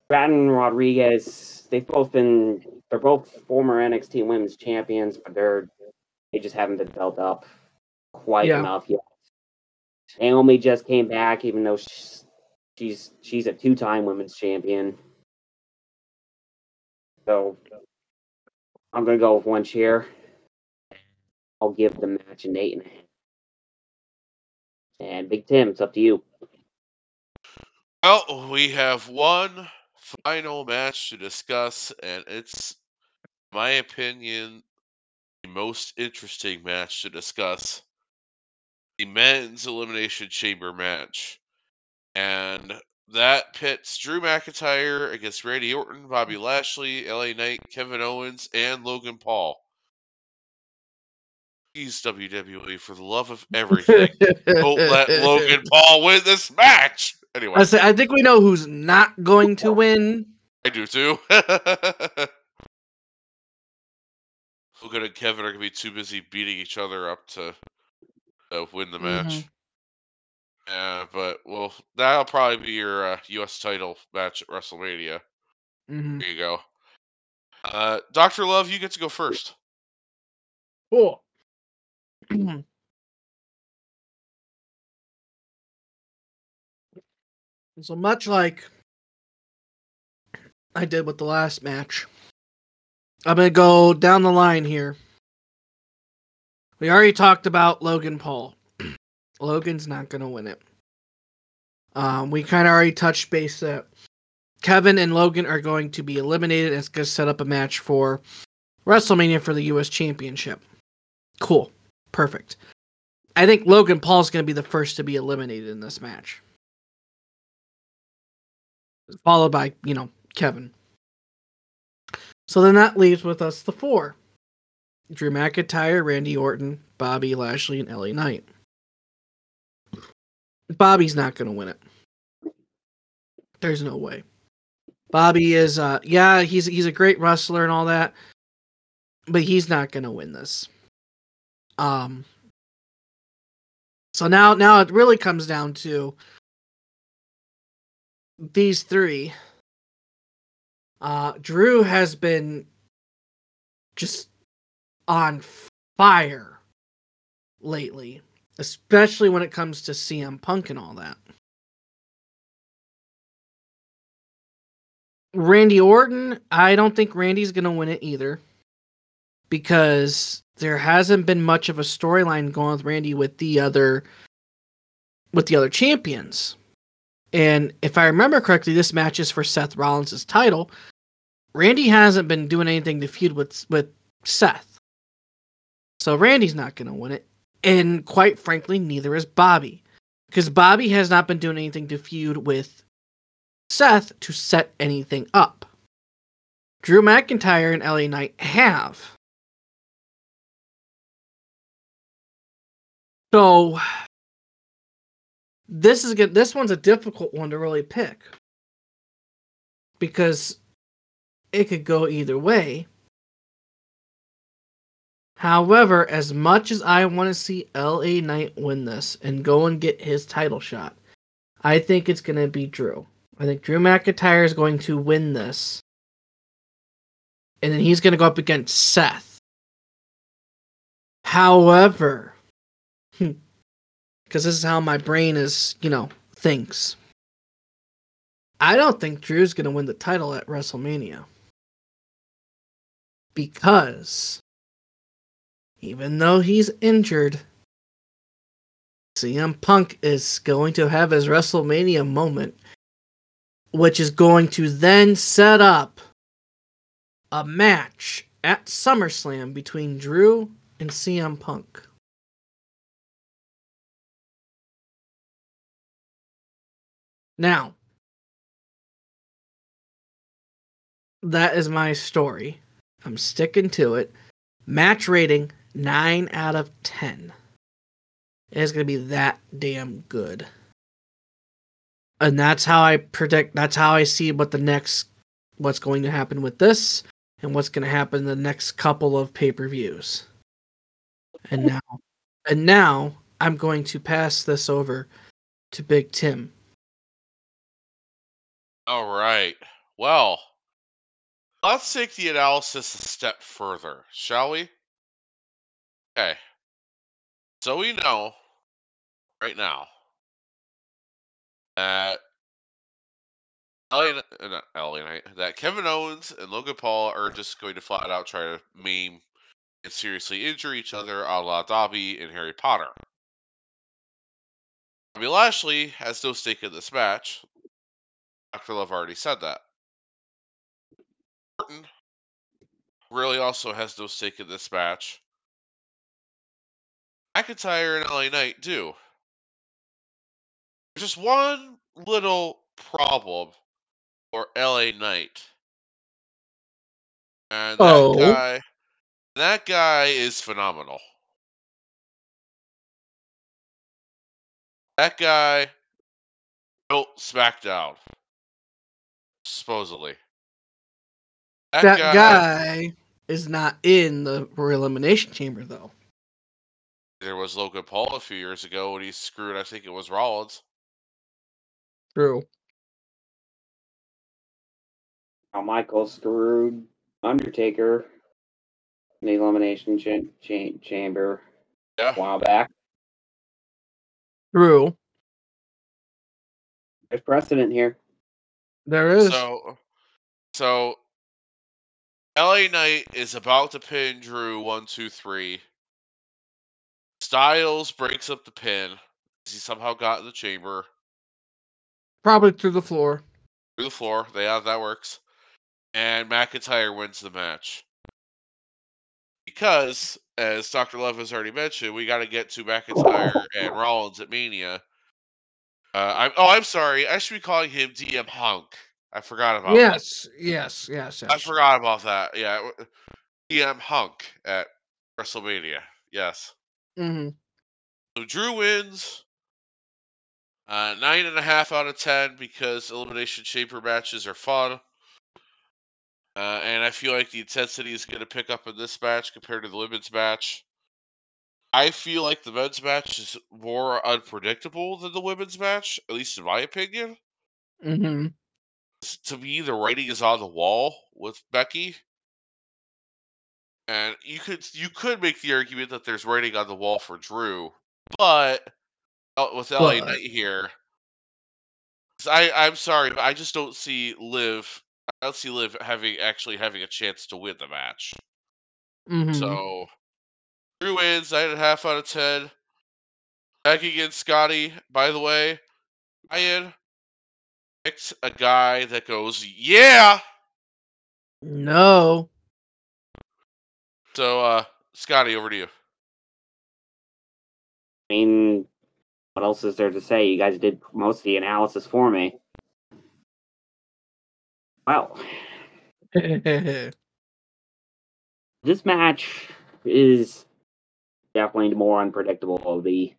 Brad 0.09 0.29
and 0.29 0.51
Rodriguez, 0.51 1.67
they've 1.69 1.85
both 1.85 2.11
been 2.13 2.63
they're 2.89 2.99
both 2.99 3.29
former 3.47 3.81
NXT 3.87 4.25
Women's 4.25 4.55
Champions, 4.55 5.17
but 5.17 5.33
they're 5.33 5.67
they 6.31 6.39
just 6.39 6.55
haven't 6.55 6.77
been 6.77 6.87
built 6.87 7.19
up 7.19 7.45
quite 8.13 8.47
Yeah. 8.47 8.59
enough 8.59 8.85
yet. 8.87 9.01
Naomi 10.19 10.57
just 10.57 10.85
came 10.87 11.07
back, 11.07 11.43
even 11.43 11.63
though 11.63 11.75
she's 11.77 12.25
she's, 12.77 13.11
she's 13.21 13.47
a 13.47 13.53
two-time 13.53 14.05
Women's 14.05 14.35
Champion. 14.35 14.97
So 17.25 17.57
I'm 18.93 19.03
gonna 19.03 19.17
go 19.17 19.35
with 19.35 19.45
one 19.45 19.65
chair. 19.65 20.05
I'll 21.61 21.71
give 21.71 21.99
the 21.99 22.07
match 22.07 22.45
an 22.45 22.55
eight 22.55 22.77
and 22.77 22.85
a 22.85 22.89
half. 22.89 23.06
And 24.99 25.29
Big 25.29 25.47
Tim, 25.47 25.69
it's 25.69 25.81
up 25.81 25.93
to 25.93 25.99
you. 25.99 26.23
Well, 28.03 28.49
we 28.49 28.69
have 28.69 29.09
one 29.09 29.67
final 29.99 30.65
match 30.65 31.09
to 31.09 31.17
discuss, 31.17 31.91
and 32.01 32.23
it's, 32.27 32.75
in 33.51 33.57
my 33.57 33.69
opinion, 33.71 34.63
the 35.43 35.49
most 35.49 35.93
interesting 35.97 36.63
match 36.63 37.01
to 37.01 37.09
discuss. 37.09 37.81
The 38.97 39.05
men's 39.05 39.67
elimination 39.67 40.29
chamber 40.29 40.73
match. 40.73 41.39
And 42.15 42.73
that 43.09 43.53
pits 43.53 43.97
Drew 43.97 44.19
McIntyre 44.19 45.13
against 45.13 45.45
Randy 45.45 45.73
Orton, 45.73 46.07
Bobby 46.07 46.35
mm-hmm. 46.35 46.43
Lashley, 46.43 47.09
LA 47.09 47.33
Knight, 47.33 47.59
Kevin 47.69 48.01
Owens, 48.01 48.49
and 48.53 48.83
Logan 48.83 49.17
Paul. 49.17 49.61
Please, 51.77 52.01
WWE, 52.01 52.79
for 52.79 52.95
the 52.95 53.03
love 53.03 53.29
of 53.29 53.45
everything, 53.53 54.09
don't 54.47 54.79
let 54.79 55.09
Logan 55.09 55.61
Paul 55.71 56.05
win 56.05 56.21
this 56.25 56.49
match. 56.57 57.13
Anyway, 57.35 57.53
I 57.55 57.65
say 57.65 57.79
I 57.79 57.93
think 57.93 58.11
we 58.11 58.23
know 58.23 58.41
who's 58.41 58.65
not 58.65 59.23
going 59.23 59.55
to 59.57 59.71
win. 59.71 60.25
I 60.65 60.69
do 60.69 60.87
too. 60.87 61.19
Logan 64.81 65.03
and 65.03 65.13
Kevin 65.13 65.45
are 65.45 65.51
gonna 65.51 65.59
be 65.59 65.69
too 65.69 65.91
busy 65.91 66.23
beating 66.31 66.57
each 66.57 66.79
other 66.79 67.11
up 67.11 67.27
to 67.27 67.53
uh, 68.51 68.65
win 68.73 68.89
the 68.89 68.97
match. 68.97 69.25
Mhm. 69.27 69.49
Yeah, 70.69 71.05
but 71.13 71.41
well, 71.45 71.75
that'll 71.95 72.25
probably 72.25 72.57
be 72.57 72.71
your 72.71 73.05
uh, 73.05 73.19
U.S. 73.27 73.59
title 73.59 73.99
match 74.15 74.41
at 74.41 74.47
WrestleMania. 74.47 75.19
Mhm. 75.91 76.21
There 76.21 76.29
you 76.31 76.39
go. 76.39 76.57
Uh, 77.63 77.99
Doctor 78.13 78.47
Love, 78.47 78.67
you 78.67 78.79
get 78.79 78.93
to 78.93 78.99
go 78.99 79.09
first. 79.09 79.53
Cool. 80.91 81.21
So 87.81 87.95
much 87.95 88.27
like 88.27 88.63
I 90.75 90.85
did 90.85 91.05
with 91.05 91.17
the 91.17 91.25
last 91.25 91.63
match, 91.63 92.05
I'm 93.25 93.35
gonna 93.35 93.49
go 93.49 93.93
down 93.93 94.23
the 94.23 94.31
line 94.31 94.65
here. 94.65 94.95
We 96.79 96.89
already 96.89 97.13
talked 97.13 97.47
about 97.47 97.81
Logan 97.81 98.19
Paul. 98.19 98.55
Logan's 99.39 99.87
not 99.87 100.09
gonna 100.09 100.29
win 100.29 100.47
it. 100.47 100.61
Um, 101.95 102.29
we 102.29 102.43
kind 102.43 102.67
of 102.67 102.71
already 102.71 102.91
touched 102.91 103.31
base 103.31 103.59
that 103.61 103.87
Kevin 104.61 104.99
and 104.99 105.13
Logan 105.13 105.45
are 105.45 105.61
going 105.61 105.89
to 105.91 106.03
be 106.03 106.17
eliminated. 106.17 106.71
And 106.71 106.79
it's 106.79 106.89
gonna 106.89 107.05
set 107.05 107.27
up 107.27 107.41
a 107.41 107.45
match 107.45 107.79
for 107.79 108.21
WrestleMania 108.85 109.41
for 109.41 109.53
the 109.53 109.63
U.S. 109.63 109.89
Championship. 109.89 110.61
Cool. 111.39 111.71
Perfect. 112.11 112.57
I 113.35 113.45
think 113.45 113.65
Logan 113.65 113.99
Paul's 113.99 114.29
going 114.29 114.43
to 114.43 114.47
be 114.47 114.53
the 114.53 114.63
first 114.63 114.95
to 114.95 115.03
be 115.03 115.15
eliminated 115.15 115.69
in 115.69 115.79
this 115.79 116.01
match. 116.01 116.41
Followed 119.23 119.51
by, 119.51 119.73
you 119.85 119.93
know, 119.93 120.09
Kevin. 120.35 120.71
So 122.47 122.61
then 122.61 122.75
that 122.75 122.97
leaves 122.97 123.23
with 123.23 123.41
us 123.41 123.61
the 123.61 123.71
four 123.71 124.15
Drew 125.13 125.29
McIntyre, 125.29 126.03
Randy 126.03 126.35
Orton, 126.35 126.79
Bobby 126.97 127.35
Lashley, 127.35 127.79
and 127.79 127.89
LA 127.89 128.07
Knight. 128.07 128.43
Bobby's 130.77 131.15
not 131.15 131.35
going 131.35 131.49
to 131.49 131.55
win 131.55 131.69
it. 131.69 131.81
There's 133.61 133.81
no 133.81 133.95
way. 133.95 134.23
Bobby 135.11 135.53
is, 135.53 135.79
uh, 135.79 135.99
yeah, 136.03 136.41
he's 136.41 136.65
he's 136.65 136.85
a 136.85 136.91
great 136.91 137.19
wrestler 137.19 137.63
and 137.63 137.71
all 137.71 137.85
that, 137.85 138.13
but 139.27 139.41
he's 139.41 139.69
not 139.69 139.91
going 139.91 140.03
to 140.03 140.11
win 140.11 140.33
this. 140.33 140.67
Um. 141.77 142.25
So 144.13 144.27
now, 144.27 144.55
now 144.55 144.79
it 144.81 144.89
really 144.89 145.17
comes 145.17 145.45
down 145.45 145.73
to 145.75 146.15
these 148.53 148.83
three. 148.83 149.31
Uh, 151.01 151.33
Drew 151.39 151.83
has 151.83 152.15
been 152.15 152.65
just 153.95 154.29
on 155.07 155.43
fire 155.97 156.59
lately, 157.61 158.21
especially 158.57 159.29
when 159.29 159.43
it 159.43 159.51
comes 159.51 159.83
to 159.83 159.91
CM 159.91 160.41
Punk 160.41 160.69
and 160.69 160.79
all 160.79 160.93
that. 160.95 161.17
Randy 165.35 165.79
Orton, 165.79 166.39
I 166.49 166.75
don't 166.75 166.95
think 166.95 167.13
Randy's 167.13 167.51
going 167.51 167.65
to 167.65 167.71
win 167.71 167.89
it 167.89 168.01
either 168.01 168.39
because 169.49 170.41
there 170.57 170.77
hasn't 170.77 171.25
been 171.25 171.41
much 171.41 171.69
of 171.69 171.79
a 171.79 171.83
storyline 171.83 172.51
going 172.51 172.73
with 172.73 172.85
Randy 172.85 173.13
with 173.13 173.37
the 173.37 173.59
other 173.59 174.03
with 175.33 175.47
the 175.47 175.55
other 175.55 175.69
champions. 175.69 176.55
And 177.33 177.73
if 177.81 177.97
I 177.97 178.05
remember 178.05 178.39
correctly, 178.39 178.73
this 178.73 178.93
match 178.93 179.19
is 179.19 179.29
for 179.29 179.43
Seth 179.43 179.75
Rollins' 179.75 180.25
title. 180.25 180.71
Randy 181.53 181.87
hasn't 181.87 182.27
been 182.27 182.47
doing 182.47 182.67
anything 182.67 183.01
to 183.01 183.07
feud 183.07 183.33
with 183.33 183.65
with 183.69 183.89
Seth. 184.23 184.77
So 185.99 186.15
Randy's 186.15 186.55
not 186.55 186.75
going 186.75 186.87
to 186.87 186.93
win 186.93 187.11
it. 187.11 187.25
And 187.63 188.05
quite 188.05 188.39
frankly, 188.39 188.79
neither 188.79 189.15
is 189.15 189.25
Bobby. 189.25 189.83
Because 190.27 190.49
Bobby 190.49 190.89
has 190.89 191.09
not 191.09 191.27
been 191.27 191.39
doing 191.39 191.57
anything 191.57 191.87
to 191.87 191.97
feud 191.97 192.37
with 192.45 192.83
Seth 193.69 194.17
to 194.19 194.33
set 194.33 194.73
anything 194.79 195.27
up. 195.33 195.65
Drew 196.81 197.01
McIntyre 197.01 197.73
and 197.73 197.83
LA 197.83 198.07
Knight 198.07 198.39
have. 198.39 199.16
So 203.33 203.79
this 205.67 206.03
is 206.03 206.13
good. 206.13 206.33
This 206.33 206.55
one's 206.55 206.71
a 206.71 206.77
difficult 206.77 207.33
one 207.33 207.49
to 207.49 207.57
really 207.57 207.83
pick 207.83 208.21
because 209.99 210.59
it 211.51 211.65
could 211.65 211.83
go 211.83 212.07
either 212.07 212.37
way. 212.37 212.87
However, 215.37 216.09
as 216.09 216.33
much 216.33 216.71
as 216.71 216.81
I 216.81 217.05
want 217.05 217.27
to 217.27 217.33
see 217.33 217.69
LA 217.75 218.21
Knight 218.21 218.53
win 218.57 218.85
this 218.85 219.17
and 219.21 219.45
go 219.45 219.67
and 219.67 219.79
get 219.79 220.01
his 220.01 220.25
title 220.25 220.59
shot, 220.59 220.95
I 221.63 221.79
think 221.79 222.09
it's 222.09 222.21
going 222.21 222.37
to 222.37 222.47
be 222.47 222.65
Drew. 222.65 223.05
I 223.37 223.45
think 223.45 223.61
Drew 223.61 223.77
McIntyre 223.77 224.45
is 224.45 224.53
going 224.53 224.79
to 224.79 224.97
win 224.97 225.33
this. 225.33 225.79
And 227.61 227.71
then 227.71 227.81
he's 227.81 227.99
going 227.99 228.13
to 228.13 228.17
go 228.17 228.25
up 228.25 228.37
against 228.37 228.75
Seth. 228.75 229.37
However, 231.23 232.33
Hmm. 233.17 233.31
because 234.25 234.43
this 234.43 234.55
is 234.55 234.63
how 234.63 234.79
my 234.79 234.97
brain 234.97 235.37
is, 235.37 235.75
you 235.81 235.89
know, 235.89 236.09
thinks. 236.35 236.95
I 238.59 238.75
don't 238.75 238.99
think 238.99 239.21
Drew's 239.21 239.53
going 239.53 239.65
to 239.65 239.71
win 239.71 239.85
the 239.85 239.93
title 239.93 240.33
at 240.33 240.45
WrestleMania. 240.47 241.25
Because 243.33 244.39
even 245.79 246.17
though 246.17 246.39
he's 246.39 246.71
injured, 246.81 247.39
CM 249.17 249.59
Punk 249.61 249.97
is 250.01 250.39
going 250.39 250.73
to 250.73 250.89
have 250.89 251.11
his 251.11 251.27
WrestleMania 251.27 252.07
moment, 252.07 252.57
which 253.71 253.99
is 253.99 254.09
going 254.11 254.47
to 254.49 254.69
then 254.69 255.15
set 255.15 255.61
up 255.61 256.01
a 257.31 257.43
match 257.43 258.27
at 258.43 258.65
SummerSlam 258.65 259.53
between 259.53 259.97
Drew 259.97 260.51
and 260.79 260.89
CM 260.89 261.39
Punk. 261.39 261.86
Now, 267.37 267.73
that 271.23 271.55
is 271.55 271.69
my 271.69 271.93
story. 271.93 272.59
I'm 273.05 273.17
sticking 273.17 273.69
to 273.71 273.95
it. 273.95 274.11
Match 274.65 275.07
rating 275.07 275.51
9 275.75 276.29
out 276.33 276.55
of 276.55 276.71
10. 276.83 277.31
It 278.51 278.61
is 278.61 278.71
going 278.71 278.85
to 278.85 278.85
be 278.85 279.03
that 279.07 279.39
damn 279.57 280.01
good. 280.01 280.47
And 282.19 282.39
that's 282.39 282.65
how 282.65 282.81
I 282.81 282.97
predict, 282.97 283.55
that's 283.55 283.75
how 283.75 283.93
I 283.93 284.03
see 284.03 284.31
what 284.31 284.51
the 284.51 284.57
next, 284.57 285.09
what's 285.57 285.79
going 285.79 286.01
to 286.03 286.11
happen 286.11 286.41
with 286.41 286.57
this 286.57 287.03
and 287.41 287.53
what's 287.53 287.69
going 287.69 287.85
to 287.85 287.91
happen 287.91 288.25
the 288.25 288.35
next 288.35 288.71
couple 288.73 289.17
of 289.17 289.33
pay 289.33 289.51
per 289.51 289.67
views. 289.67 290.25
And 291.51 291.65
now, 291.65 291.79
and 292.49 292.65
now 292.65 293.15
I'm 293.39 293.55
going 293.55 293.83
to 293.85 293.99
pass 293.99 294.43
this 294.43 294.69
over 294.69 295.07
to 295.73 295.83
Big 295.83 296.11
Tim. 296.11 296.51
All 298.87 299.05
right. 299.05 299.57
Well, 299.97 300.39
let's 301.61 301.91
take 301.91 302.15
the 302.15 302.29
analysis 302.29 302.95
a 302.95 303.05
step 303.05 303.43
further, 303.43 304.05
shall 304.13 304.51
we? 304.51 304.69
Okay. 306.17 306.37
So 307.61 307.77
we 307.77 307.91
know 307.91 308.33
right 309.43 309.57
now 309.57 309.87
that 311.75 312.19
Kn- 313.91 314.21
uh, 314.39 314.47
not 314.47 314.63
LA 314.73 314.99
Knight, 314.99 315.35
that 315.35 315.57
Kevin 315.57 315.85
Owens 315.85 316.31
and 316.31 316.49
Logan 316.49 316.75
Paul 316.75 317.11
are 317.11 317.29
just 317.29 317.59
going 317.59 317.75
to 317.75 317.81
flat 317.81 318.09
out 318.09 318.27
try 318.27 318.41
to 318.41 318.61
maim 318.73 319.19
and 319.83 319.91
seriously 319.91 320.45
injure 320.45 320.73
each 320.73 320.93
other 320.93 321.23
a 321.23 321.39
la 321.41 321.63
Dobby 321.63 322.21
and 322.21 322.31
Harry 322.31 322.53
Potter. 322.53 322.89
Bobby 325.13 325.27
Lashley 325.27 325.87
has 325.97 326.23
no 326.23 326.31
stake 326.31 326.63
in 326.63 326.71
this 326.71 326.93
match. 326.93 327.41
Dr. 328.67 328.79
Love 328.79 328.91
already 328.91 329.15
said 329.15 329.39
that. 329.39 329.61
Orton 331.59 331.87
really 333.09 333.37
also 333.37 333.71
has 333.71 333.97
no 333.97 334.07
stake 334.07 334.41
in 334.41 334.49
this 334.49 334.69
match. 334.73 335.21
McIntyre 337.37 338.01
and 338.01 338.09
LA 338.09 338.27
Knight 338.27 338.59
do. 338.59 338.93
There's 340.95 341.13
just 341.13 341.17
one 341.17 341.77
little 341.95 342.59
problem 342.75 343.51
for 344.31 344.47
LA 344.57 344.91
Knight. 344.91 345.41
And 347.49 347.79
that 347.79 347.95
Oh. 347.95 348.13
guy 348.17 348.61
that 349.35 349.65
guy 349.65 350.05
is 350.05 350.41
phenomenal. 350.41 350.99
That 354.97 355.17
guy 355.17 355.71
built 356.89 357.17
SmackDown. 357.17 357.95
Supposedly. 359.47 360.13
That 361.71 361.97
guy 361.97 362.93
is 363.27 363.47
not 363.47 363.77
in 363.83 364.23
the 364.23 364.47
Royal 364.55 364.81
Elimination 364.81 365.31
Chamber, 365.31 365.63
though. 365.63 365.91
There 367.21 367.35
was 367.35 367.55
Logan 367.55 367.83
Paul 367.83 368.15
a 368.15 368.19
few 368.19 368.37
years 368.37 368.63
ago 368.63 368.93
when 368.93 369.01
he 369.01 369.11
screwed, 369.11 369.55
I 369.55 369.63
think 369.63 369.85
it 369.85 369.89
was 369.89 370.09
Rollins. 370.09 370.61
True. 372.13 372.43
Now 375.53 375.61
Michael 375.61 376.07
screwed 376.07 376.85
Undertaker 377.23 378.05
in 379.21 379.27
the 379.27 379.33
elimination 379.33 379.97
cha- 379.97 380.27
cha- 380.41 380.77
chamber 380.81 381.41
a 381.97 382.13
while 382.13 382.39
back. 382.39 382.69
True. 384.55 384.95
There's 387.09 387.21
precedent 387.21 387.71
here. 387.71 387.97
There 388.87 389.09
is. 389.09 389.29
So, 389.29 389.77
so 390.53 390.95
LA 392.37 392.67
Knight 392.71 393.05
is 393.13 393.35
about 393.35 393.71
to 393.71 393.79
pin 393.79 394.21
Drew 394.21 394.61
one, 394.61 394.85
two, 394.85 395.09
three. 395.09 395.59
Styles 397.19 397.91
breaks 397.91 398.29
up 398.29 398.45
the 398.45 398.51
pin. 398.51 398.91
He 399.45 399.57
somehow 399.57 399.93
got 399.93 400.19
in 400.19 400.25
the 400.25 400.31
chamber 400.31 400.85
Probably 402.23 402.51
through 402.51 402.71
the 402.71 402.81
floor. 402.81 403.23
through 403.75 403.85
the 403.85 403.91
floor. 403.91 404.27
They 404.33 404.45
have 404.45 404.65
that 404.65 404.79
works, 404.81 405.19
and 405.93 406.29
McIntyre 406.29 406.95
wins 406.95 407.19
the 407.19 407.29
match 407.29 407.85
because, 409.45 410.17
as 410.37 410.69
Doctor 410.69 410.97
Love 410.97 411.17
has 411.17 411.31
already 411.31 411.51
mentioned, 411.51 411.93
we 411.93 412.05
got 412.05 412.17
to 412.17 412.27
get 412.27 412.49
to 412.51 412.63
McIntyre 412.65 413.45
and 413.57 413.71
Rollins 413.73 414.19
at 414.19 414.29
Mania. 414.29 414.81
Uh, 415.93 416.13
I'm, 416.15 416.31
oh, 416.37 416.49
I'm 416.49 416.63
sorry. 416.63 417.07
I 417.07 417.17
should 417.17 417.35
be 417.35 417.39
calling 417.39 417.69
him 417.69 417.91
DM 417.91 418.27
Hunk. 418.27 418.65
I 419.13 419.21
forgot 419.21 419.57
about 419.57 419.75
that. 419.75 419.93
Yes, 419.93 420.27
yes, 420.37 420.89
yes, 420.91 421.21
yes. 421.21 421.31
I 421.31 421.37
forgot 421.37 421.79
about 421.79 422.03
that. 422.03 422.37
Yeah, 422.37 422.69
DM 423.49 423.79
Hunk 423.79 424.31
at 424.45 424.67
WrestleMania. 425.19 425.79
Yes. 426.11 426.53
Mm-hmm. 426.99 427.29
So 428.17 428.25
Drew 428.25 428.53
wins. 428.57 429.23
Uh, 430.67 430.95
nine 430.99 431.25
and 431.25 431.37
a 431.37 431.41
half 431.41 431.71
out 431.71 431.87
of 431.87 431.97
ten 431.97 432.35
because 432.37 432.91
elimination 432.91 433.45
chamber 433.45 433.79
matches 433.79 434.27
are 434.27 434.33
fun. 434.33 434.79
Uh, 436.35 436.61
and 436.63 436.83
I 436.83 436.91
feel 436.91 437.13
like 437.13 437.31
the 437.31 437.39
intensity 437.39 437.93
is 437.93 438.05
going 438.05 438.19
to 438.19 438.25
pick 438.25 438.49
up 438.49 438.67
in 438.67 438.77
this 438.77 439.01
match 439.01 439.33
compared 439.33 439.63
to 439.63 439.69
the 439.69 439.77
women's 439.77 440.11
match. 440.11 440.65
I 441.71 441.91
feel 441.91 442.23
like 442.23 442.43
the 442.43 442.51
men's 442.51 442.81
match 442.83 443.19
is 443.19 443.37
more 443.49 444.05
unpredictable 444.05 444.97
than 444.97 445.13
the 445.13 445.21
women's 445.21 445.57
match, 445.57 445.97
at 446.09 446.15
least 446.15 446.37
in 446.37 446.43
my 446.43 446.59
opinion. 446.59 447.17
hmm 447.81 448.27
to 449.25 449.37
me, 449.37 449.61
the 449.61 449.73
writing 449.73 450.07
is 450.07 450.21
on 450.21 450.39
the 450.39 450.45
wall 450.45 451.09
with 451.13 451.43
Becky, 451.51 451.95
and 453.87 454.15
you 454.23 454.39
could 454.39 454.65
you 454.75 454.89
could 454.89 455.21
make 455.21 455.41
the 455.41 455.53
argument 455.53 455.89
that 455.89 456.03
there's 456.03 456.25
writing 456.25 456.55
on 456.55 456.67
the 456.67 456.75
wall 456.75 456.99
for 456.99 457.17
Drew, 457.17 457.71
but 458.17 458.67
uh, 459.37 459.49
with 459.55 459.71
LA 459.71 459.99
But- 459.99 460.07
Knight 460.07 460.21
here, 460.31 460.71
I 462.29 462.51
I'm 462.51 462.75
sorry, 462.75 463.09
but 463.09 463.19
I 463.19 463.33
just 463.33 463.53
don't 463.55 463.75
see 463.75 464.13
Liv. 464.19 464.83
I 465.21 465.27
don't 465.27 465.35
see 465.35 465.49
Liv 465.49 465.75
having 465.81 466.17
actually 466.19 466.57
having 466.57 466.83
a 466.83 466.87
chance 466.87 467.25
to 467.27 467.37
win 467.37 467.57
the 467.57 467.67
match. 467.67 468.13
hmm 469.07 469.31
So 469.31 469.87
Drew 470.79 470.95
wins 470.95 471.31
nine 471.31 471.49
and 471.49 471.53
a 471.53 471.57
half 471.57 471.85
out 471.85 471.97
of 471.97 472.05
ten. 472.05 472.51
Back 473.63 473.83
against 473.83 474.19
Scotty. 474.19 474.73
By 474.91 475.11
the 475.11 475.19
way, 475.19 475.59
Ryan 476.31 476.73
picked 477.83 478.13
a 478.23 478.29
guy 478.29 478.85
that 478.85 479.07
goes, 479.07 479.45
yeah. 479.45 480.19
no. 481.41 482.29
So, 484.13 484.41
uh, 484.41 484.63
Scotty, 484.93 485.35
over 485.35 485.49
to 485.49 485.55
you. 485.55 485.67
I 488.09 488.13
mean, 488.13 488.65
what 489.33 489.43
else 489.43 489.63
is 489.63 489.75
there 489.75 489.91
to 489.91 490.01
say? 490.01 490.27
You 490.27 490.37
guys 490.37 490.57
did 490.57 490.81
most 490.93 491.19
of 491.19 491.23
the 491.23 491.37
analysis 491.37 491.85
for 491.85 492.09
me. 492.09 492.39
Well, 494.87 495.19
this 496.13 496.91
match 498.85 499.49
is 499.85 500.45
definitely 501.37 501.75
more 501.75 502.01
unpredictable 502.01 502.59
of 502.65 502.83
the 502.83 503.13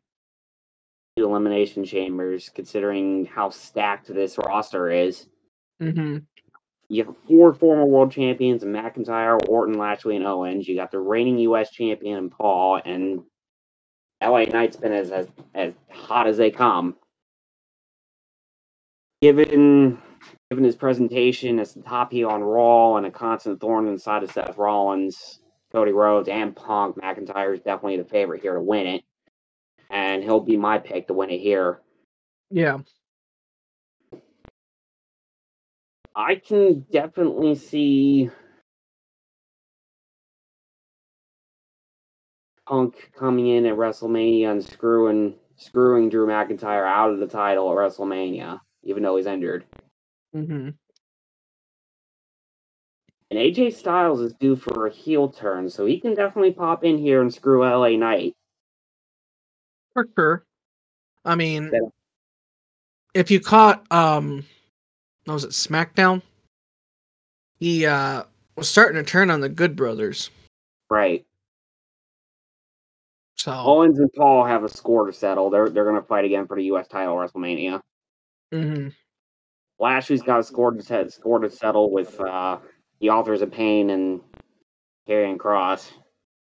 elimination 1.16 1.84
chambers, 1.84 2.50
considering 2.52 3.26
how 3.26 3.48
stacked 3.50 4.12
this 4.12 4.36
roster 4.38 4.90
is. 4.90 5.28
hmm 5.80 6.18
You 6.88 7.04
have 7.04 7.14
four 7.28 7.54
former 7.54 7.84
world 7.84 8.10
champions 8.10 8.64
McIntyre, 8.64 9.38
Orton, 9.48 9.78
Lashley, 9.78 10.16
and 10.16 10.26
Owens. 10.26 10.66
You 10.66 10.74
got 10.74 10.90
the 10.90 10.98
reigning 10.98 11.38
U.S. 11.38 11.70
champion 11.70 12.28
Paul, 12.28 12.80
and 12.84 13.22
LA 14.20 14.44
Knight's 14.44 14.76
been 14.76 14.92
as, 14.92 15.12
as 15.12 15.28
as 15.54 15.74
hot 15.90 16.26
as 16.26 16.36
they 16.36 16.50
come. 16.50 16.96
Given 19.22 19.98
given 20.50 20.64
his 20.64 20.76
presentation 20.76 21.60
as 21.60 21.74
the 21.74 21.82
top 21.82 22.10
heel 22.10 22.28
on 22.30 22.42
Raw 22.42 22.96
and 22.96 23.06
a 23.06 23.10
constant 23.12 23.60
thorn 23.60 23.86
in 23.86 23.94
the 23.94 24.00
side 24.00 24.24
of 24.24 24.32
Seth 24.32 24.56
Rollins, 24.56 25.40
Cody 25.72 25.92
Rhodes, 25.92 26.28
and 26.28 26.56
Punk, 26.56 26.96
McIntyre 26.96 27.54
is 27.54 27.60
definitely 27.60 27.98
the 27.98 28.04
favorite 28.04 28.42
here 28.42 28.54
to 28.54 28.60
win 28.60 28.86
it, 28.86 29.04
and 29.90 30.22
he'll 30.22 30.40
be 30.40 30.56
my 30.56 30.78
pick 30.78 31.08
to 31.08 31.14
win 31.14 31.30
it 31.30 31.38
here. 31.40 31.80
Yeah. 32.50 32.78
I 36.14 36.36
can 36.36 36.84
definitely 36.90 37.54
see 37.54 38.30
Punk 42.66 43.12
coming 43.16 43.46
in 43.46 43.66
at 43.66 43.76
WrestleMania 43.76 44.50
and 44.50 44.64
screwing 44.64 45.34
screwing 45.56 46.08
Drew 46.08 46.26
McIntyre 46.26 46.86
out 46.86 47.10
of 47.12 47.18
the 47.18 47.26
title 47.26 47.70
at 47.70 47.76
WrestleMania, 47.76 48.60
even 48.82 49.02
though 49.02 49.16
he's 49.16 49.26
injured. 49.26 49.64
hmm 50.32 50.70
And 53.30 53.38
AJ 53.38 53.74
Styles 53.74 54.20
is 54.20 54.32
due 54.34 54.56
for 54.56 54.86
a 54.86 54.90
heel 54.90 55.28
turn, 55.28 55.68
so 55.68 55.84
he 55.84 56.00
can 56.00 56.14
definitely 56.14 56.52
pop 56.52 56.82
in 56.84 56.96
here 56.96 57.20
and 57.20 57.32
screw 57.32 57.62
LA 57.62 57.90
Knight. 57.96 58.34
For 59.92 60.06
sure. 60.16 60.44
I 61.24 61.34
mean, 61.34 61.70
Yeah. 61.72 61.88
if 63.12 63.30
you 63.30 63.40
caught, 63.40 63.84
um, 63.92 64.46
what 65.24 65.34
was 65.34 65.44
it 65.44 65.50
SmackDown? 65.50 66.22
He 67.58 67.84
uh 67.84 68.22
was 68.56 68.68
starting 68.68 68.96
to 68.96 69.08
turn 69.08 69.30
on 69.30 69.40
the 69.40 69.48
Good 69.48 69.76
Brothers. 69.76 70.30
Right. 70.88 71.26
So, 73.36 73.52
Owens 73.52 73.98
and 73.98 74.10
Paul 74.14 74.44
have 74.44 74.64
a 74.64 74.68
score 74.68 75.06
to 75.06 75.12
settle. 75.12 75.50
They're 75.50 75.68
they're 75.68 75.84
gonna 75.84 76.02
fight 76.02 76.24
again 76.24 76.46
for 76.46 76.56
the 76.56 76.64
US 76.64 76.88
title 76.88 77.20
at 77.20 77.30
WrestleMania. 77.32 77.80
mhm. 78.54 78.94
Lashley's 79.78 80.22
got 80.22 80.40
a 80.40 80.42
score 80.42 80.72
to 80.72 80.82
set, 80.82 81.12
score 81.12 81.38
to 81.40 81.50
settle 81.50 81.90
with 81.92 82.18
uh, 82.20 82.58
the 83.00 83.10
Authors 83.10 83.42
of 83.42 83.50
Pain 83.50 83.90
and 83.90 84.20
Karrion 85.08 85.36
Kross. 85.36 85.90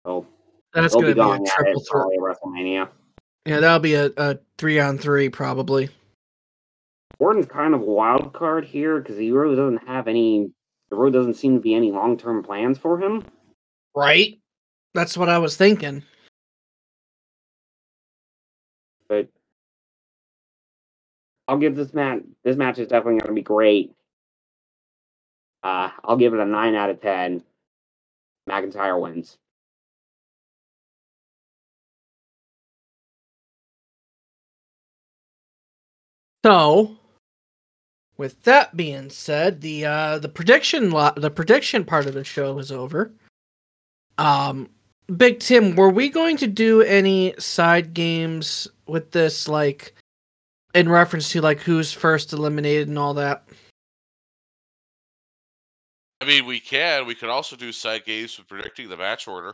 So 0.05 0.25
that's 0.73 0.93
gonna 0.93 1.07
be 1.07 1.13
be 1.13 1.19
a 1.19 1.23
going 1.23 1.45
triple 1.45 1.81
threat. 1.81 2.07
WrestleMania. 2.19 2.89
Yeah, 3.45 3.59
that'll 3.59 3.79
be 3.79 3.93
a, 3.93 4.11
a 4.17 4.37
three 4.57 4.79
on 4.79 4.97
three 4.97 5.29
probably. 5.29 5.89
Orton's 7.19 7.47
kind 7.47 7.73
of 7.73 7.81
wild 7.81 8.33
card 8.33 8.65
here 8.65 8.99
because 8.99 9.17
he 9.17 9.31
really 9.31 9.55
doesn't 9.55 9.87
have 9.87 10.07
any. 10.07 10.51
There 10.89 10.97
really 10.97 11.13
doesn't 11.13 11.35
seem 11.35 11.55
to 11.55 11.61
be 11.61 11.73
any 11.73 11.91
long 11.91 12.17
term 12.17 12.43
plans 12.43 12.77
for 12.77 12.99
him. 12.99 13.23
Right? 13.95 14.39
That's 14.93 15.17
what 15.17 15.29
I 15.29 15.37
was 15.39 15.57
thinking. 15.57 16.03
But 19.09 19.29
I'll 21.47 21.57
give 21.57 21.75
this 21.75 21.93
match. 21.93 22.21
This 22.43 22.55
match 22.55 22.77
is 22.79 22.87
definitely 22.87 23.19
going 23.19 23.29
to 23.29 23.33
be 23.33 23.41
great. 23.41 23.93
Uh, 25.63 25.89
I'll 26.03 26.17
give 26.17 26.33
it 26.33 26.39
a 26.39 26.45
nine 26.45 26.75
out 26.75 26.89
of 26.89 27.01
ten. 27.01 27.43
McIntyre 28.49 28.99
wins. 28.99 29.37
So, 36.45 36.95
with 38.17 38.43
that 38.43 38.77
being 38.77 39.09
said, 39.09 39.61
the 39.61 39.85
uh 39.85 40.19
the 40.19 40.29
prediction 40.29 40.91
lo- 40.91 41.11
the 41.15 41.29
prediction 41.29 41.83
part 41.83 42.05
of 42.05 42.13
the 42.13 42.23
show 42.23 42.57
is 42.59 42.71
over. 42.71 43.11
Um 44.17 44.69
Big 45.15 45.39
Tim, 45.39 45.75
were 45.77 45.89
we 45.89 46.09
going 46.09 46.35
to 46.37 46.47
do 46.47 46.81
any 46.81 47.33
side 47.39 47.93
games 47.93 48.67
with 48.87 49.11
this 49.11 49.47
like 49.47 49.93
in 50.73 50.89
reference 50.89 51.29
to 51.31 51.41
like 51.41 51.59
who's 51.61 51.93
first 51.93 52.33
eliminated 52.33 52.89
and 52.89 52.99
all 52.99 53.13
that? 53.13 53.47
I 56.21 56.25
mean, 56.25 56.45
we 56.45 56.59
can. 56.59 57.05
We 57.05 57.15
could 57.15 57.29
also 57.29 57.55
do 57.55 57.71
side 57.71 58.05
games 58.05 58.37
with 58.37 58.47
predicting 58.47 58.89
the 58.89 58.97
match 58.97 59.27
order. 59.27 59.53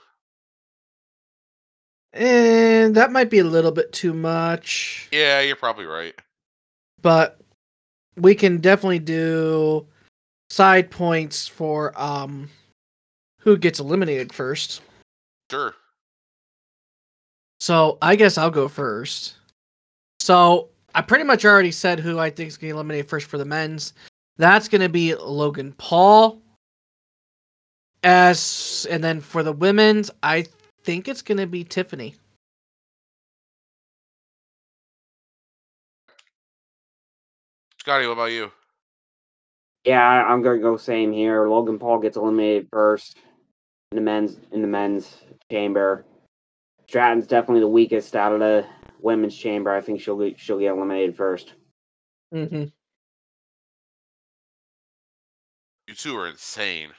And 2.13 2.95
that 2.95 3.12
might 3.12 3.30
be 3.30 3.39
a 3.39 3.43
little 3.43 3.71
bit 3.71 3.91
too 3.91 4.13
much, 4.13 5.08
Yeah, 5.12 5.41
you're 5.41 5.56
probably 5.56 5.86
right. 5.86 6.13
but 7.02 7.39
we 8.15 8.36
can 8.36 8.58
definitely 8.58 8.99
do 8.99 9.88
side 10.52 10.91
points 10.91 11.47
for 11.47 11.99
um 11.99 12.47
who 13.39 13.58
gets 13.58 13.80
eliminated 13.80 14.32
first. 14.32 14.82
Sure. 15.49 15.73
So 17.60 17.97
I 18.02 18.15
guess 18.15 18.38
I'll 18.38 18.52
go 18.52 18.67
first. 18.67 19.36
So 20.19 20.69
I 20.93 21.02
pretty 21.02 21.23
much 21.23 21.43
already 21.45 21.71
said 21.71 21.99
who 21.99 22.19
I 22.19 22.30
think 22.30 22.49
is 22.49 22.58
going 22.58 22.69
to 22.69 22.76
eliminate 22.76 23.10
first 23.10 23.26
for 23.26 23.39
the 23.39 23.45
men's. 23.45 23.93
That's 24.38 24.67
going 24.69 24.82
to 24.82 24.89
be 24.89 25.15
Logan 25.15 25.73
Paul. 25.80 26.39
As 28.04 28.86
and 28.89 29.04
then 29.04 29.22
for 29.22 29.44
the 29.44 29.54
women's, 29.54 30.12
I 30.22 30.46
think 30.84 31.08
it's 31.08 31.22
going 31.22 31.38
to 31.38 31.48
be 31.48 31.63
Tiffany. 31.63 32.16
Scotty, 37.80 38.06
what 38.08 38.13
about 38.13 38.32
you? 38.32 38.52
Yeah, 39.84 40.02
I- 40.02 40.32
I'm 40.32 40.42
gonna 40.42 40.60
go 40.60 40.78
same 40.78 41.12
here. 41.12 41.48
Logan 41.50 41.78
Paul 41.80 42.00
gets 42.00 42.16
eliminated 42.16 42.70
first 42.72 43.18
in 43.92 43.98
the 43.98 44.02
men's 44.02 44.38
in 44.54 44.62
the 44.62 44.68
men's 44.68 45.18
chamber. 45.52 46.06
Stratton's 46.88 47.28
definitely 47.28 47.60
the 47.62 47.68
weakest 47.68 48.16
out 48.16 48.32
of 48.32 48.39
the 48.39 48.66
women's 49.00 49.36
chamber. 49.36 49.72
I 49.72 49.82
think 49.82 50.00
she'll 50.00 50.18
get, 50.18 50.39
she'll 50.39 50.60
get 50.60 50.72
eliminated 50.72 51.18
first. 51.18 51.54
Mm-hmm. 52.34 52.66
You 55.88 55.96
two 55.96 56.18
are 56.18 56.28
insane. 56.28 56.89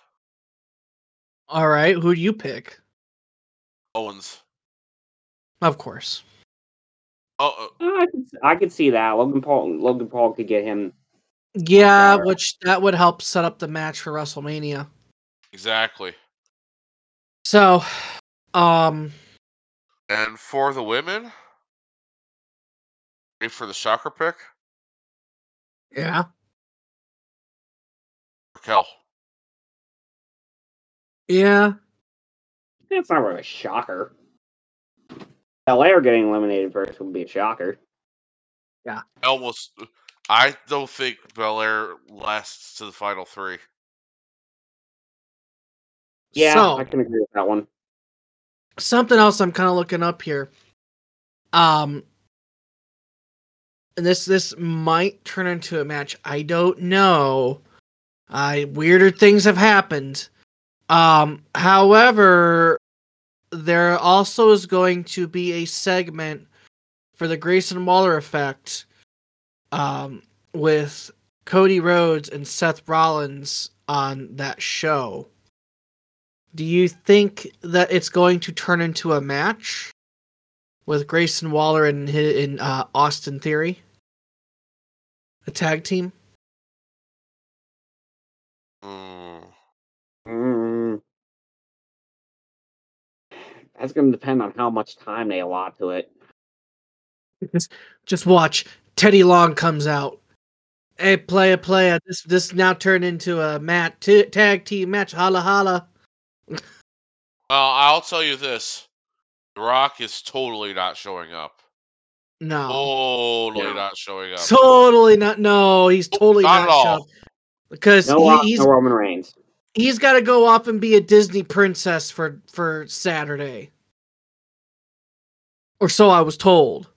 All 1.54 1.68
right, 1.68 1.94
who 1.94 2.12
do 2.16 2.20
you 2.20 2.32
pick? 2.32 2.80
Owens. 3.94 4.42
Of 5.62 5.78
course. 5.78 6.24
Oh, 7.38 7.70
uh, 7.80 7.84
Uh, 7.84 7.90
I 8.00 8.06
could 8.06 8.24
I 8.42 8.56
could 8.56 8.72
see 8.72 8.90
that 8.90 9.12
Logan 9.12 9.40
Paul 9.40 9.78
Logan 9.78 10.08
Paul 10.08 10.32
could 10.34 10.48
get 10.48 10.64
him. 10.64 10.92
Yeah, 11.54 12.14
Alright. 12.14 12.26
which 12.26 12.58
that 12.62 12.82
would 12.82 12.96
help 12.96 13.22
set 13.22 13.44
up 13.44 13.60
the 13.60 13.68
match 13.68 14.00
for 14.00 14.10
WrestleMania. 14.12 14.88
exactly. 15.52 16.12
So, 17.44 17.84
um, 18.52 19.12
And 20.08 20.36
for 20.40 20.72
the 20.74 20.82
women, 20.82 21.30
wait 23.40 23.52
for 23.52 23.68
the 23.68 23.74
shocker 23.74 24.10
pick. 24.10 24.34
yeah, 25.96 26.24
Raquel. 28.56 28.88
Yeah, 31.28 31.72
That's 32.90 33.10
not 33.10 33.18
really 33.22 33.40
a 33.40 33.44
shocker. 33.44 34.14
Belair 35.66 36.00
getting 36.00 36.28
eliminated 36.28 36.72
first 36.72 37.00
would 37.00 37.12
be 37.12 37.22
a 37.22 37.28
shocker. 37.28 37.78
Yeah. 38.84 39.00
almost. 39.22 39.72
I 40.28 40.54
don't 40.68 40.88
think 40.88 41.18
Belair 41.34 41.94
lasts 42.10 42.76
to 42.78 42.86
the 42.86 42.92
final 42.92 43.24
three. 43.24 43.58
Yeah, 46.32 46.54
So- 46.54 46.76
I 46.78 46.84
can 46.84 47.00
agree 47.00 47.20
with 47.20 47.30
that 47.34 47.46
one. 47.48 47.66
something 48.78 49.18
else 49.18 49.40
I'm 49.40 49.52
kind 49.52 49.68
of 49.68 49.76
looking 49.76 50.02
up 50.02 50.20
here. 50.22 50.50
Um, 51.52 52.02
and 53.96 54.04
this 54.04 54.24
this 54.24 54.56
might 54.58 55.24
turn 55.24 55.46
into 55.46 55.80
a 55.80 55.84
match. 55.84 56.16
I 56.24 56.42
don't 56.42 56.80
know. 56.80 57.60
I 58.28 58.64
weirder 58.64 59.12
things 59.12 59.44
have 59.44 59.56
happened. 59.56 60.28
Um, 60.88 61.44
however, 61.54 62.78
there 63.50 63.98
also 63.98 64.50
is 64.50 64.66
going 64.66 65.04
to 65.04 65.26
be 65.26 65.52
a 65.52 65.64
segment 65.64 66.46
for 67.14 67.28
the 67.28 67.36
Grayson 67.36 67.86
Waller 67.86 68.16
effect, 68.16 68.86
um, 69.72 70.22
with 70.54 71.10
Cody 71.44 71.80
Rhodes 71.80 72.28
and 72.28 72.46
Seth 72.46 72.88
Rollins 72.88 73.70
on 73.88 74.34
that 74.36 74.62
show. 74.62 75.28
Do 76.54 76.64
you 76.64 76.88
think 76.88 77.48
that 77.62 77.90
it's 77.90 78.08
going 78.08 78.40
to 78.40 78.52
turn 78.52 78.80
into 78.80 79.12
a 79.12 79.20
match 79.20 79.90
with 80.86 81.06
Grayson 81.06 81.50
Waller 81.50 81.86
and 81.86 82.08
in 82.08 82.60
uh, 82.60 82.86
Austin 82.94 83.40
Theory, 83.40 83.80
a 85.46 85.50
tag 85.50 85.82
team? 85.82 86.12
That's 93.78 93.92
going 93.92 94.10
to 94.10 94.16
depend 94.16 94.42
on 94.42 94.52
how 94.56 94.70
much 94.70 94.96
time 94.96 95.28
they 95.28 95.40
allot 95.40 95.78
to 95.78 95.90
it. 95.90 96.10
Just, 97.52 97.72
just 98.06 98.26
watch. 98.26 98.64
Teddy 98.96 99.24
Long 99.24 99.54
comes 99.54 99.86
out. 99.86 100.20
Hey, 100.96 101.16
playa, 101.16 101.58
playa. 101.58 101.98
This 102.06 102.22
this 102.22 102.52
now 102.54 102.72
turned 102.72 103.04
into 103.04 103.40
a 103.40 103.58
mat 103.58 104.00
t- 104.00 104.24
tag 104.26 104.64
team 104.64 104.90
match. 104.90 105.10
Holla, 105.10 105.40
holla. 105.40 105.88
Well, 106.48 106.60
I'll 107.50 108.00
tell 108.00 108.22
you 108.22 108.36
this: 108.36 108.86
The 109.56 109.62
Rock 109.62 110.00
is 110.00 110.22
totally 110.22 110.72
not 110.72 110.96
showing 110.96 111.32
up. 111.32 111.60
No, 112.40 112.68
Totally 112.68 113.66
Yeah. 113.66 113.72
not 113.72 113.96
showing 113.96 114.32
up. 114.34 114.40
totally 114.40 115.16
not. 115.16 115.40
No, 115.40 115.88
he's 115.88 116.08
totally 116.08 116.44
Not 116.44 116.60
not, 116.60 116.68
at 116.68 116.68
all. 116.68 117.08
because 117.70 118.08
No, 118.08 118.40
he, 118.42 118.50
he's 118.50 118.60
no 118.60 118.66
Roman 118.66 118.92
Reigns. 118.92 119.34
He's 119.74 119.98
got 119.98 120.14
to 120.14 120.22
go 120.22 120.46
off 120.46 120.66
and 120.68 120.80
be 120.80 120.94
a 120.94 121.00
Disney 121.00 121.42
princess 121.42 122.10
for 122.10 122.40
for 122.50 122.86
Saturday, 122.88 123.70
or 125.80 125.88
so 125.88 126.08
I 126.10 126.22
was 126.22 126.36
told. 126.36 126.88